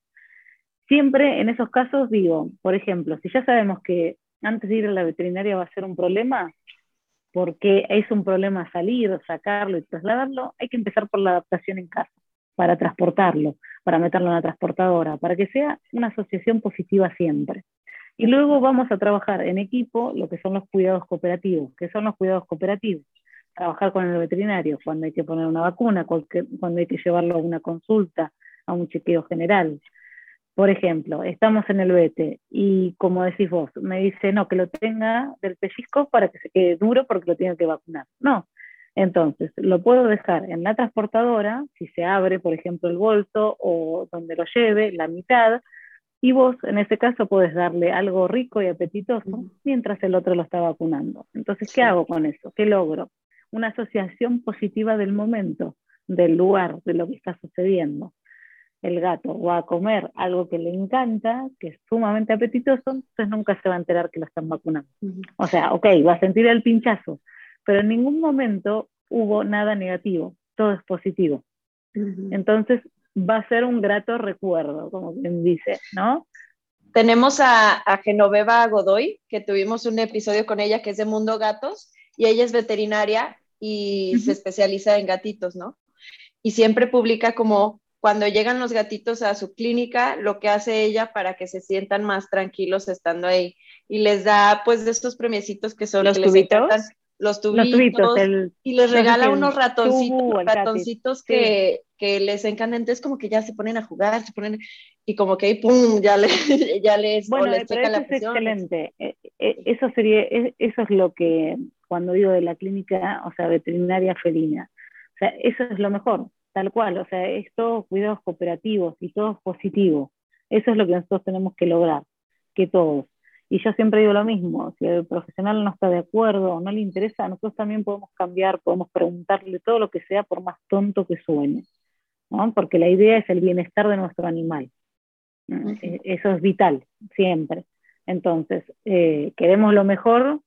Siempre 0.87 1.41
en 1.41 1.49
esos 1.49 1.71
casos 1.71 2.11
digo, 2.11 2.51
por 2.63 2.75
ejemplo, 2.75 3.19
si 3.23 3.31
ya 3.33 3.45
sabemos 3.47 3.81
que 3.83 4.19
antes 4.43 4.69
de 4.69 4.77
ir 4.77 4.87
a 4.87 4.93
la 4.93 5.05
veterinaria 5.05 5.57
va 5.57 5.65
a 5.65 5.73
ser 5.73 5.85
un 5.85 5.97
problema, 5.97 6.53
porque 7.33 7.87
es 7.89 8.11
un 8.11 8.25
problema 8.25 8.71
salir, 8.71 9.19
sacarlo 9.27 9.79
y 9.79 9.83
trasladarlo, 9.85 10.55
hay 10.59 10.69
que 10.69 10.77
empezar 10.77 11.09
por 11.09 11.21
la 11.21 11.31
adaptación 11.33 11.79
en 11.79 11.89
casa 11.89 12.11
para 12.55 12.79
transportarlo, 12.79 13.57
para 13.85 13.99
meterlo 13.99 14.29
en 14.29 14.35
la 14.35 14.43
transportadora, 14.43 15.17
para 15.19 15.37
que 15.37 15.47
sea 15.49 15.79
una 15.93 16.09
asociación 16.09 16.61
positiva 16.61 17.15
siempre. 17.17 17.65
Y 18.17 18.27
luego 18.27 18.61
vamos 18.61 18.91
a 18.91 18.99
trabajar 18.99 19.43
en 19.43 19.59
equipo 19.59 20.13
lo 20.15 20.29
que 20.29 20.39
son 20.39 20.55
los 20.55 20.69
cuidados 20.71 21.05
cooperativos. 21.07 21.73
¿Qué 21.77 21.89
son 21.91 22.05
los 22.05 22.17
cuidados 22.17 22.47
cooperativos? 22.47 23.05
Trabajar 23.55 23.93
con 23.93 24.07
el 24.07 24.19
veterinario 24.19 24.79
cuando 24.85 25.07
hay 25.07 25.13
que 25.13 25.25
poner 25.25 25.47
una 25.47 25.61
vacuna, 25.61 26.05
cuando 26.05 26.79
hay 26.79 26.87
que 26.87 26.99
llevarlo 27.05 27.35
a 27.35 27.39
una 27.39 27.61
consulta, 27.61 28.33
a 28.67 28.73
un 28.73 28.89
chequeo 28.89 29.25
general. 29.25 29.81
Por 30.55 30.71
ejemplo, 30.71 31.25
estamos 31.25 31.65
en 31.69 31.81
el 31.81 31.91
vete 31.91 32.41
y 32.49 32.95
como 32.97 33.25
decís 33.25 33.51
vos, 33.51 33.71
me 33.75 34.01
dice, 34.01 34.33
no, 34.33 34.47
que 34.47 34.55
lo 34.55 34.69
tenga 34.69 35.35
del 35.43 35.57
pellizco 35.57 36.09
para 36.09 36.29
que 36.29 36.39
se 36.39 36.51
quede 36.51 36.77
duro 36.77 37.07
porque 37.07 37.31
lo 37.31 37.37
tiene 37.37 37.57
que 37.57 37.67
vacunar. 37.67 38.07
No, 38.21 38.47
entonces, 38.95 39.53
lo 39.57 39.83
puedo 39.83 40.05
dejar 40.05 40.49
en 40.51 40.63
la 40.63 40.75
transportadora, 40.75 41.65
si 41.79 41.89
se 41.89 42.05
abre, 42.05 42.39
por 42.39 42.55
ejemplo, 42.55 42.89
el 42.89 42.97
bolso 42.97 43.57
o 43.59 44.09
donde 44.13 44.37
lo 44.37 44.45
lleve, 44.55 44.93
la 44.93 45.09
mitad, 45.09 45.63
y 46.21 46.33
vos 46.33 46.57
en 46.63 46.79
ese 46.79 46.97
caso 46.97 47.27
puedes 47.27 47.55
darle 47.55 47.93
algo 47.93 48.29
rico 48.29 48.63
y 48.63 48.69
apetitoso 48.69 49.45
mientras 49.65 50.03
el 50.03 50.15
otro 50.15 50.35
lo 50.35 50.43
está 50.43 50.61
vacunando. 50.61 51.27
Entonces, 51.35 51.73
¿qué 51.75 51.83
hago 51.83 52.07
con 52.07 52.25
eso? 52.25 52.53
¿Qué 52.57 52.67
logro? 52.67 53.11
Una 53.51 53.69
asociación 53.69 54.43
positiva 54.43 54.97
del 54.97 55.13
momento, 55.13 55.77
del 56.07 56.37
lugar, 56.37 56.79
de 56.85 56.95
lo 56.95 57.09
que 57.09 57.17
está 57.17 57.37
sucediendo. 57.41 58.15
El 58.81 59.01
gato 59.01 59.41
va 59.41 59.59
a 59.59 59.63
comer 59.63 60.11
algo 60.15 60.49
que 60.49 60.59
le 60.59 60.73
encanta, 60.73 61.47
que 61.59 61.69
es 61.69 61.81
sumamente 61.89 62.33
apetitoso, 62.33 62.83
entonces 62.87 63.29
nunca 63.29 63.61
se 63.61 63.69
va 63.69 63.75
a 63.75 63.79
enterar 63.79 64.11
que 64.11 64.21
lo 64.21 64.27
están 64.27 64.49
vacunando. 64.49 64.89
O 65.37 65.47
sea, 65.47 65.73
ok, 65.73 65.87
va 66.07 66.15
a 66.15 66.21
sentir 66.21 66.47
el 66.47 66.63
pinchazo, 66.63 67.21
pero 67.65 67.81
en 67.81 67.89
ningún 67.89 68.21
momento 68.21 68.89
hubo 69.09 69.45
nada 69.45 69.75
negativo, 69.75 70.37
todo 70.57 70.73
es 70.73 70.83
positivo. 70.85 71.45
Entonces 71.95 72.81
va 73.17 73.37
a 73.37 73.49
ser 73.49 73.65
un 73.65 73.81
grato 73.81 74.19
recuerdo, 74.19 74.91
como 74.91 75.15
quien 75.15 75.45
dice, 75.45 75.79
¿no? 75.93 76.27
Tenemos 76.93 77.41
a, 77.41 77.83
Genoveva 78.03 78.67
Godoy, 78.69 79.21
que 79.29 79.41
tuvimos 79.41 79.87
un 79.87 79.99
episodio 79.99 80.47
con 80.47 80.61
ella 80.61 80.83
que 80.83 80.91
es 80.91 80.97
de 80.97 81.05
Mundo 81.05 81.39
Gatos, 81.39 81.93
y 82.17 82.27
ella 82.27 82.45
es 82.45 82.53
veterinaria 82.53 83.37
y 83.59 84.17
se 84.25 84.33
especializa 84.33 84.99
en 84.99 85.07
gatitos, 85.07 85.57
¿no? 85.57 85.77
Y 86.43 86.53
siempre 86.53 86.87
publica 86.87 87.35
como 87.35 87.81
cuando 88.01 88.29
llegan 88.29 88.61
los 88.61 88.73
gatitos 88.73 89.23
a 89.23 89.35
su 89.35 89.55
clínica, 89.55 90.17
lo 90.17 90.39
que 90.39 90.51
hace 90.51 90.85
ella 90.85 91.13
para 91.13 91.35
que 91.37 91.47
se 91.47 91.63
sientan 91.63 92.05
más 92.05 92.29
tranquilos 92.29 92.87
estando 92.89 93.27
ahí. 93.27 93.57
Y 93.89 94.01
les 94.01 94.25
da 94.25 94.61
pues 94.65 94.85
de 94.85 94.91
estos 94.91 95.17
premiecitos 95.17 95.75
que 95.75 95.87
son 95.87 96.05
los 96.05 96.19
tubitos 97.19 97.55
los 97.55 97.71
tubitos, 97.71 98.19
y 98.63 98.75
les 98.75 98.91
regala 98.91 99.31
unos 99.31 99.55
ratoncitos, 99.55 100.45
ratoncitos 100.45 101.23
que, 101.23 101.81
que, 101.97 102.21
les 102.21 102.45
encantan, 102.45 102.85
es 102.87 103.01
como 103.01 103.19
que 103.19 103.29
ya 103.29 103.43
se 103.43 103.55
ponen 103.55 103.77
a 103.77 103.85
jugar, 103.85 104.21
se 104.23 104.33
ponen, 104.33 104.59
y 105.07 105.15
como 105.15 105.37
que 105.37 105.57
pum, 105.57 106.01
ya, 106.03 106.17
le, 106.17 106.29
ya 106.83 106.97
les, 106.97 107.29
bueno, 107.29 107.47
les 107.47 107.67
pero 107.67 107.83
eso 107.83 108.01
es 108.01 108.23
excelente, 108.23 108.95
eh, 108.99 109.15
eh, 109.39 109.63
eso 109.65 109.91
sería, 109.95 110.23
eso 110.59 110.83
es 110.83 110.91
lo 110.91 111.13
que, 111.13 111.57
cuando 111.89 112.13
digo 112.13 112.33
de 112.33 112.43
la 112.43 112.57
clínica, 112.57 113.23
o 113.25 113.33
sea, 113.35 113.47
veterinaria 113.47 114.15
felina, 114.17 114.71
o 115.15 115.19
sea, 115.19 115.29
eso 115.29 115.63
es 115.65 115.79
lo 115.79 115.91
mejor, 115.91 116.29
tal 116.53 116.73
cual, 116.73 116.99
o 116.99 117.07
sea, 117.07 117.29
es 117.29 117.47
todo 117.55 117.85
cuidados 117.85 118.21
cooperativos 118.25 118.97
y 119.01 119.13
todo 119.13 119.41
positivo, 119.43 120.13
eso 120.51 120.73
es 120.73 120.77
lo 120.77 120.87
que 120.87 120.93
nosotros 120.93 121.25
tenemos 121.25 121.55
que 121.55 121.67
lograr, 121.67 122.03
que 122.55 122.67
todos, 122.67 123.07
y 123.55 123.63
yo 123.63 123.73
siempre 123.75 124.01
digo 124.01 124.13
lo 124.13 124.25
mismo, 124.25 124.75
si 124.81 124.85
el 124.85 125.07
profesional 125.07 125.63
no 125.63 125.71
está 125.71 125.89
de 125.89 125.99
acuerdo 125.99 126.55
o 126.55 126.61
no 126.61 126.73
le 126.73 126.81
interesa, 126.81 127.29
nosotros 127.29 127.55
también 127.55 127.85
podemos 127.85 128.11
cambiar, 128.15 128.59
podemos 128.59 128.91
preguntarle 128.91 129.61
todo 129.61 129.79
lo 129.79 129.91
que 129.91 130.01
sea 130.09 130.25
por 130.25 130.43
más 130.43 130.57
tonto 130.69 131.07
que 131.07 131.19
suene, 131.19 131.63
¿no? 132.31 132.53
porque 132.53 132.81
la 132.81 132.89
idea 132.89 133.17
es 133.19 133.31
el 133.31 133.41
bienestar 133.41 133.87
de 133.87 133.97
nuestro 133.97 134.27
animal. 134.27 134.73
E, 135.47 136.01
eso 136.03 136.33
es 136.33 136.43
vital, 136.43 136.85
siempre. 137.15 137.65
Entonces, 138.07 138.65
eh, 138.85 139.33
queremos 139.37 139.73
lo 139.73 139.85
mejor 139.85 140.41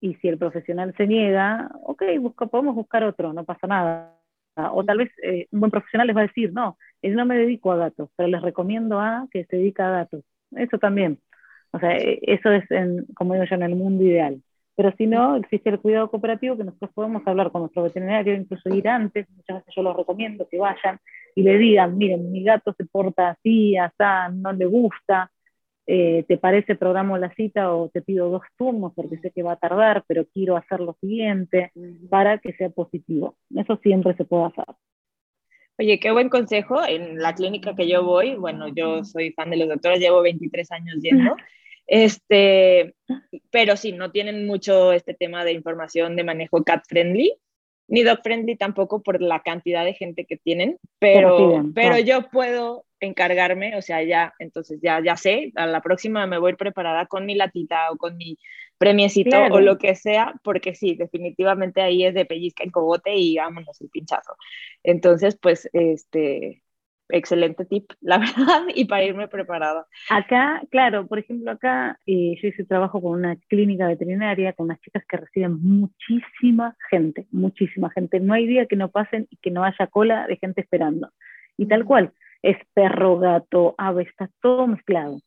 y 0.00 0.14
si 0.14 0.28
el 0.28 0.38
profesional 0.38 0.94
se 0.96 1.08
niega, 1.08 1.68
ok, 1.82 2.04
busca, 2.20 2.46
podemos 2.46 2.76
buscar 2.76 3.02
otro, 3.02 3.32
no 3.32 3.42
pasa 3.42 3.66
nada. 3.66 4.16
O 4.54 4.84
tal 4.84 4.98
vez 4.98 5.10
eh, 5.20 5.48
un 5.50 5.58
buen 5.58 5.72
profesional 5.72 6.06
les 6.06 6.16
va 6.16 6.20
a 6.20 6.28
decir, 6.28 6.52
no, 6.52 6.78
yo 7.02 7.10
no 7.16 7.26
me 7.26 7.36
dedico 7.36 7.72
a 7.72 7.76
gatos, 7.76 8.08
pero 8.14 8.28
les 8.28 8.40
recomiendo 8.40 9.00
a 9.00 9.26
que 9.32 9.46
se 9.46 9.56
dedica 9.56 9.88
a 9.88 9.98
gatos. 9.98 10.22
Eso 10.52 10.78
también. 10.78 11.18
O 11.74 11.78
sea, 11.80 11.96
e, 11.96 12.20
eso 12.22 12.50
es, 12.50 12.70
en, 12.70 13.04
como 13.14 13.34
digo 13.34 13.46
yo, 13.46 13.56
en 13.56 13.62
el 13.64 13.74
mundo 13.74 14.04
ideal. 14.04 14.40
Pero 14.76 14.92
si 14.96 15.06
no, 15.06 15.36
existe 15.36 15.70
el 15.70 15.80
cuidado 15.80 16.10
cooperativo 16.10 16.56
que 16.56 16.64
nosotros 16.64 16.90
podemos 16.94 17.22
hablar 17.26 17.50
con 17.50 17.62
nuestro 17.62 17.82
veterinario, 17.82 18.34
incluso 18.34 18.68
ir 18.74 18.88
antes, 18.88 19.28
muchas 19.30 19.58
veces 19.58 19.74
yo 19.74 19.82
los 19.82 19.96
recomiendo 19.96 20.48
que 20.48 20.58
vayan 20.58 20.98
y 21.34 21.42
le 21.42 21.58
digan, 21.58 21.96
miren, 21.96 22.30
mi 22.32 22.42
gato 22.42 22.72
se 22.76 22.84
porta 22.84 23.30
así, 23.30 23.76
así, 23.76 23.94
no 24.34 24.52
le 24.52 24.66
gusta, 24.66 25.30
eh, 25.86 26.24
¿te 26.26 26.38
parece 26.38 26.76
programo 26.76 27.18
la 27.18 27.32
cita 27.34 27.74
o 27.74 27.88
te 27.88 28.02
pido 28.02 28.30
dos 28.30 28.42
turnos 28.56 28.92
porque 28.94 29.18
sé 29.18 29.30
que 29.30 29.42
va 29.42 29.52
a 29.52 29.56
tardar, 29.56 30.04
pero 30.06 30.26
quiero 30.32 30.56
hacer 30.56 30.80
lo 30.80 30.96
siguiente 31.00 31.72
para 32.08 32.38
que 32.38 32.52
sea 32.54 32.70
positivo? 32.70 33.36
Eso 33.54 33.76
siempre 33.82 34.14
se 34.14 34.24
puede 34.24 34.46
hacer. 34.46 34.64
Oye, 35.78 35.98
qué 35.98 36.12
buen 36.12 36.28
consejo. 36.28 36.84
En 36.86 37.18
la 37.18 37.34
clínica 37.34 37.74
que 37.74 37.88
yo 37.88 38.04
voy, 38.04 38.36
bueno, 38.36 38.68
yo 38.68 39.04
soy 39.04 39.32
fan 39.32 39.50
de 39.50 39.56
los 39.56 39.68
doctores, 39.68 39.98
llevo 39.98 40.22
23 40.22 40.70
años 40.72 40.96
yendo. 41.00 41.36
Este, 41.86 42.94
pero 43.50 43.76
sí, 43.76 43.92
no 43.92 44.10
tienen 44.10 44.46
mucho 44.46 44.92
este 44.92 45.14
tema 45.14 45.44
de 45.44 45.52
información 45.52 46.16
de 46.16 46.24
manejo 46.24 46.64
cat 46.64 46.84
friendly, 46.88 47.36
ni 47.88 48.02
dog 48.02 48.20
friendly 48.22 48.56
tampoco 48.56 49.02
por 49.02 49.20
la 49.20 49.42
cantidad 49.42 49.84
de 49.84 49.94
gente 49.94 50.24
que 50.24 50.36
tienen, 50.36 50.78
pero, 50.98 51.64
pero 51.74 51.98
yo 51.98 52.30
puedo 52.30 52.86
encargarme, 53.00 53.76
o 53.76 53.82
sea, 53.82 54.02
ya, 54.02 54.34
entonces 54.38 54.80
ya, 54.82 55.02
ya 55.04 55.16
sé, 55.16 55.52
a 55.56 55.66
la 55.66 55.82
próxima 55.82 56.26
me 56.26 56.38
voy 56.38 56.48
a 56.48 56.52
ir 56.52 56.56
preparada 56.56 57.06
con 57.06 57.26
mi 57.26 57.34
latita 57.34 57.90
o 57.90 57.96
con 57.96 58.16
mi 58.16 58.38
premiecito 58.78 59.36
o 59.50 59.60
lo 59.60 59.78
que 59.78 59.94
sea, 59.94 60.34
porque 60.42 60.74
sí, 60.74 60.94
definitivamente 60.94 61.82
ahí 61.82 62.04
es 62.04 62.14
de 62.14 62.24
pellizca 62.24 62.64
en 62.64 62.70
cogote 62.70 63.14
y 63.14 63.36
vámonos 63.36 63.80
el 63.80 63.90
pinchazo. 63.90 64.36
Entonces, 64.82 65.38
pues, 65.40 65.68
este, 65.72 66.62
excelente 67.08 67.64
tip, 67.64 67.90
la 68.00 68.18
verdad, 68.18 68.62
y 68.74 68.84
para 68.86 69.04
irme 69.04 69.28
preparada. 69.28 69.86
Acá, 70.10 70.62
claro, 70.70 71.06
por 71.06 71.18
ejemplo, 71.18 71.50
acá 71.50 71.98
eh, 72.06 72.34
yo 72.40 72.48
hice 72.48 72.64
trabajo 72.64 73.00
con 73.00 73.18
una 73.18 73.36
clínica 73.48 73.86
veterinaria, 73.86 74.52
con 74.52 74.66
unas 74.66 74.80
chicas 74.80 75.04
que 75.08 75.16
reciben 75.16 75.58
muchísima 75.62 76.76
gente, 76.90 77.26
muchísima 77.30 77.90
gente. 77.90 78.20
No 78.20 78.34
hay 78.34 78.46
día 78.46 78.66
que 78.66 78.76
no 78.76 78.90
pasen 78.90 79.26
y 79.30 79.36
que 79.36 79.50
no 79.50 79.64
haya 79.64 79.86
cola 79.88 80.26
de 80.26 80.36
gente 80.36 80.60
esperando. 80.60 81.10
Y 81.56 81.66
tal 81.66 81.84
cual, 81.84 82.12
es 82.42 82.56
perro, 82.74 83.18
gato, 83.18 83.74
ave, 83.78 84.02
está 84.02 84.28
todo 84.40 84.66
mezclado. 84.66 85.20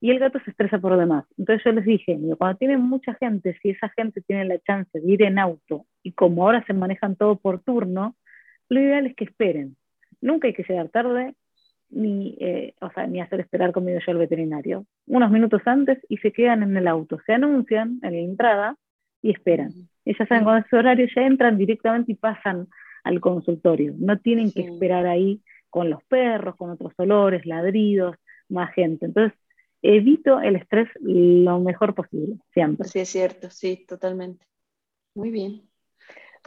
Y 0.00 0.10
el 0.10 0.20
gato 0.20 0.38
se 0.44 0.50
estresa 0.50 0.78
por 0.78 0.92
lo 0.92 0.98
demás. 0.98 1.24
Entonces 1.36 1.64
yo 1.64 1.72
les 1.72 1.84
dije, 1.84 2.16
cuando 2.36 2.56
tienen 2.56 2.82
mucha 2.82 3.14
gente, 3.14 3.58
si 3.62 3.70
esa 3.70 3.88
gente 3.90 4.20
tiene 4.20 4.44
la 4.44 4.58
chance 4.60 5.00
de 5.00 5.12
ir 5.12 5.22
en 5.22 5.38
auto 5.38 5.86
y 6.04 6.12
como 6.12 6.44
ahora 6.44 6.64
se 6.66 6.72
manejan 6.72 7.16
todo 7.16 7.36
por 7.36 7.62
turno, 7.62 8.16
lo 8.68 8.80
ideal 8.80 9.06
es 9.06 9.16
que 9.16 9.24
esperen 9.24 9.76
Nunca 10.20 10.48
hay 10.48 10.54
que 10.54 10.64
llegar 10.64 10.88
tarde 10.88 11.34
ni, 11.90 12.36
eh, 12.40 12.74
o 12.80 12.90
sea, 12.90 13.06
ni 13.06 13.20
hacer 13.20 13.40
esperar 13.40 13.72
conmigo 13.72 13.98
yo 14.04 14.12
al 14.12 14.18
veterinario. 14.18 14.86
Unos 15.06 15.30
minutos 15.30 15.62
antes 15.64 15.98
y 16.08 16.18
se 16.18 16.32
quedan 16.32 16.62
en 16.62 16.76
el 16.76 16.86
auto, 16.86 17.18
se 17.24 17.32
anuncian 17.32 17.98
en 18.02 18.12
la 18.12 18.18
entrada 18.18 18.76
y 19.22 19.30
esperan. 19.30 19.72
Ellas 20.04 20.28
saben 20.28 20.44
cuando 20.44 20.66
es 20.66 20.72
horario, 20.72 21.06
ya 21.14 21.22
entran 21.22 21.58
directamente 21.58 22.12
y 22.12 22.14
pasan 22.14 22.68
al 23.04 23.20
consultorio. 23.20 23.94
No 23.98 24.18
tienen 24.18 24.52
que 24.52 24.62
esperar 24.62 25.06
ahí 25.06 25.42
con 25.70 25.90
los 25.90 26.02
perros, 26.04 26.56
con 26.56 26.70
otros 26.70 26.92
olores, 26.96 27.46
ladridos, 27.46 28.16
más 28.48 28.72
gente. 28.74 29.06
Entonces, 29.06 29.38
evito 29.82 30.40
el 30.40 30.56
estrés 30.56 30.88
lo 31.00 31.60
mejor 31.60 31.94
posible, 31.94 32.36
siempre. 32.52 32.88
Sí, 32.88 33.00
es 33.00 33.08
cierto, 33.08 33.50
sí, 33.50 33.84
totalmente. 33.86 34.46
Muy 35.14 35.30
bien. 35.30 35.67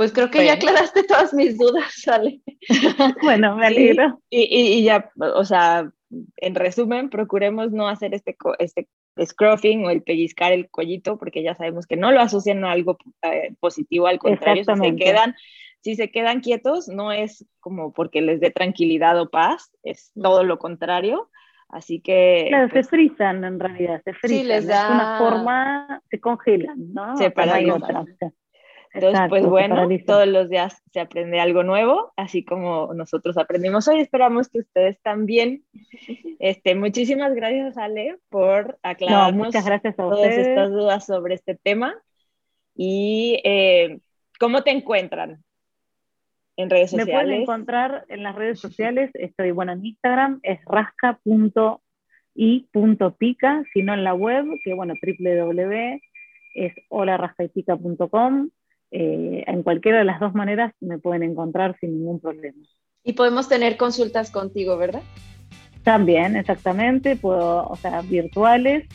Pues 0.02 0.14
creo 0.14 0.32
que 0.32 0.44
ya 0.44 0.54
aclaraste 0.54 1.04
todas 1.08 1.32
mis 1.32 1.60
dudas, 1.60 2.08
Ale. 2.08 2.42
bueno, 3.22 3.56
me 3.56 3.68
alegro. 3.68 4.20
Y, 4.32 4.84
ya, 4.84 5.12
o 5.16 5.46
sea, 5.46 5.92
en 6.38 6.56
resumen, 6.56 7.12
procuremos 7.12 7.72
no 7.72 7.88
hacer 7.88 8.16
este, 8.16 8.36
este 8.58 8.88
scruffing 9.24 9.86
o 9.86 9.92
el 9.92 10.02
pellizcar 10.02 10.54
el 10.54 10.72
cuellito, 10.72 11.20
porque 11.20 11.44
ya 11.44 11.54
sabemos 11.54 11.86
que 11.86 11.98
no 11.98 12.12
lo 12.12 12.20
asocian 12.20 12.66
a 12.66 12.72
algo 12.72 12.98
eh, 13.22 13.54
positivo, 13.60 14.08
al 14.08 14.18
contrario, 14.18 14.64
si 14.64 14.76
se 14.76 14.96
quedan 14.96 15.36
si 15.84 15.96
se 15.96 16.10
quedan 16.10 16.42
quietos, 16.42 16.88
no 16.88 17.12
es 17.12 17.46
como 17.60 17.94
porque 17.94 18.22
les 18.22 18.40
dé 18.40 18.50
tranquilidad 18.50 19.22
o 19.22 19.30
paz, 19.30 19.72
es 19.84 20.12
todo 20.20 20.44
lo 20.44 20.58
contrario. 20.58 21.30
Así 21.70 22.02
que. 22.02 22.48
Claro, 22.50 22.70
se 22.70 22.74
pues 22.74 22.90
frizan 22.90 23.44
en 23.44 23.60
realidad, 23.60 24.02
se 24.04 24.14
frizan. 24.14 24.40
Sí, 24.40 24.44
les 24.46 24.66
da. 24.66 24.88
De 24.88 24.96
una 24.96 25.18
forma, 25.20 26.02
se 26.10 26.20
congelan, 26.20 26.92
¿no? 26.92 27.16
Se 27.18 27.30
paralizan. 27.30 28.08
Entonces, 28.94 29.22
pues 29.30 29.46
bueno, 29.46 29.88
todos 30.06 30.28
los 30.28 30.50
días 30.50 30.84
se 30.92 31.00
aprende 31.00 31.40
algo 31.40 31.64
nuevo, 31.64 32.12
así 32.18 32.44
como 32.44 32.94
nosotros 32.94 33.38
aprendimos 33.38 33.88
hoy. 33.88 34.02
Esperamos 34.02 34.50
que 34.50 34.60
ustedes 34.60 35.02
también. 35.02 35.64
Este, 36.40 36.76
muchísimas 36.76 37.34
gracias, 37.34 37.78
Ale, 37.78 38.18
por 38.30 38.78
aclararnos 38.84 39.46
muchas 39.46 39.66
gracias 39.66 39.94
a 39.94 40.04
todas 40.04 40.34
estas 40.34 40.72
dudas 40.72 41.06
sobre 41.06 41.36
este 41.36 41.56
tema. 41.56 41.96
Y 42.76 43.40
eh, 43.44 44.00
¿cómo 44.40 44.64
te 44.64 44.72
encuentran 44.72 45.44
en 46.58 46.70
redes 46.70 46.92
sociales? 46.92 47.14
Me 47.14 47.20
pueden 47.22 47.42
encontrar 47.42 48.06
en 48.10 48.24
las 48.24 48.36
redes 48.36 48.60
sociales. 48.60 49.12
Estoy, 49.14 49.52
bueno, 49.52 49.72
en 49.72 49.86
Instagram 49.86 50.40
es 50.44 50.60
rasca.y.pica, 50.66 51.24
sino 53.74 53.94
en 53.94 54.04
la 54.04 54.14
web, 54.14 54.48
que 54.64 54.74
bueno, 54.74 54.96
www 55.02 56.02
es 56.54 56.74
holarascaipica.com 56.90 58.50
eh, 58.92 59.44
en 59.48 59.64
cualquiera 59.64 60.00
de 60.00 60.04
las 60.04 60.20
dos 60.20 60.34
maneras 60.34 60.74
me 60.82 61.00
pueden 61.00 61.24
encontrar 61.24 61.78
sin 61.80 61.98
ningún 61.98 62.20
problema. 62.20 62.62
Y 63.04 63.14
podemos 63.14 63.48
tener 63.48 63.78
consultas 63.78 64.32
contigo, 64.32 64.78
¿verdad? 64.78 65.02
También, 65.84 66.36
exactamente, 66.36 67.16
puedo, 67.16 67.68
o 67.68 67.76
sea, 67.76 68.02
virtuales. 68.02 68.88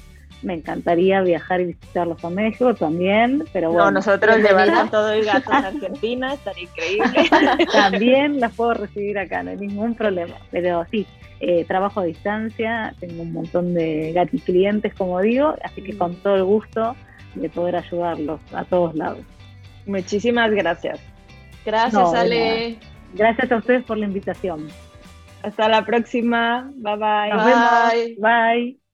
Me 0.43 0.55
encantaría 0.55 1.23
viajar 1.23 1.63
y 1.63 1.67
visitarlos 1.67 2.23
a 2.23 2.31
México 2.31 2.75
también, 2.75 3.45
pero 3.53 3.71
bueno. 3.71 3.87
No, 3.87 3.91
nosotros 3.93 4.37
llevamos 4.37 4.91
todo 4.91 5.11
el 5.13 5.25
gato 5.25 5.51
a 5.51 5.59
Argentina, 5.59 6.35
estaría 6.35 6.65
increíble. 6.65 7.67
también 7.73 8.39
las 8.39 8.55
puedo 8.55 8.75
recibir 8.75 9.19
acá, 9.19 9.43
no 9.43 9.51
hay 9.51 9.57
ningún 9.57 9.95
problema. 9.95 10.37
Pero 10.51 10.87
sí, 10.91 11.07
eh, 11.41 11.65
trabajo 11.65 12.01
a 12.01 12.05
distancia, 12.05 12.95
tengo 13.01 13.23
un 13.23 13.33
montón 13.33 13.73
de 13.75 14.13
gatos 14.13 14.43
clientes, 14.43 14.95
como 14.95 15.21
digo, 15.23 15.55
así 15.65 15.83
que 15.83 15.97
con 15.97 16.15
todo 16.17 16.37
el 16.37 16.45
gusto 16.45 16.95
de 17.35 17.49
poder 17.49 17.77
ayudarlos 17.77 18.41
a 18.53 18.65
todos 18.65 18.95
lados. 18.95 19.25
Muchísimas 19.87 20.51
gracias. 20.51 21.01
Gracias, 21.65 22.15
Ale. 22.15 22.79
Gracias 23.15 23.51
a 23.51 23.57
ustedes 23.57 23.85
por 23.85 23.97
la 23.97 24.07
invitación. 24.07 24.69
Hasta 25.43 25.69
la 25.69 25.85
próxima. 25.85 26.71
Bye 26.77 26.97
bye. 26.97 27.37
bye. 27.37 28.17
Bye. 28.19 28.86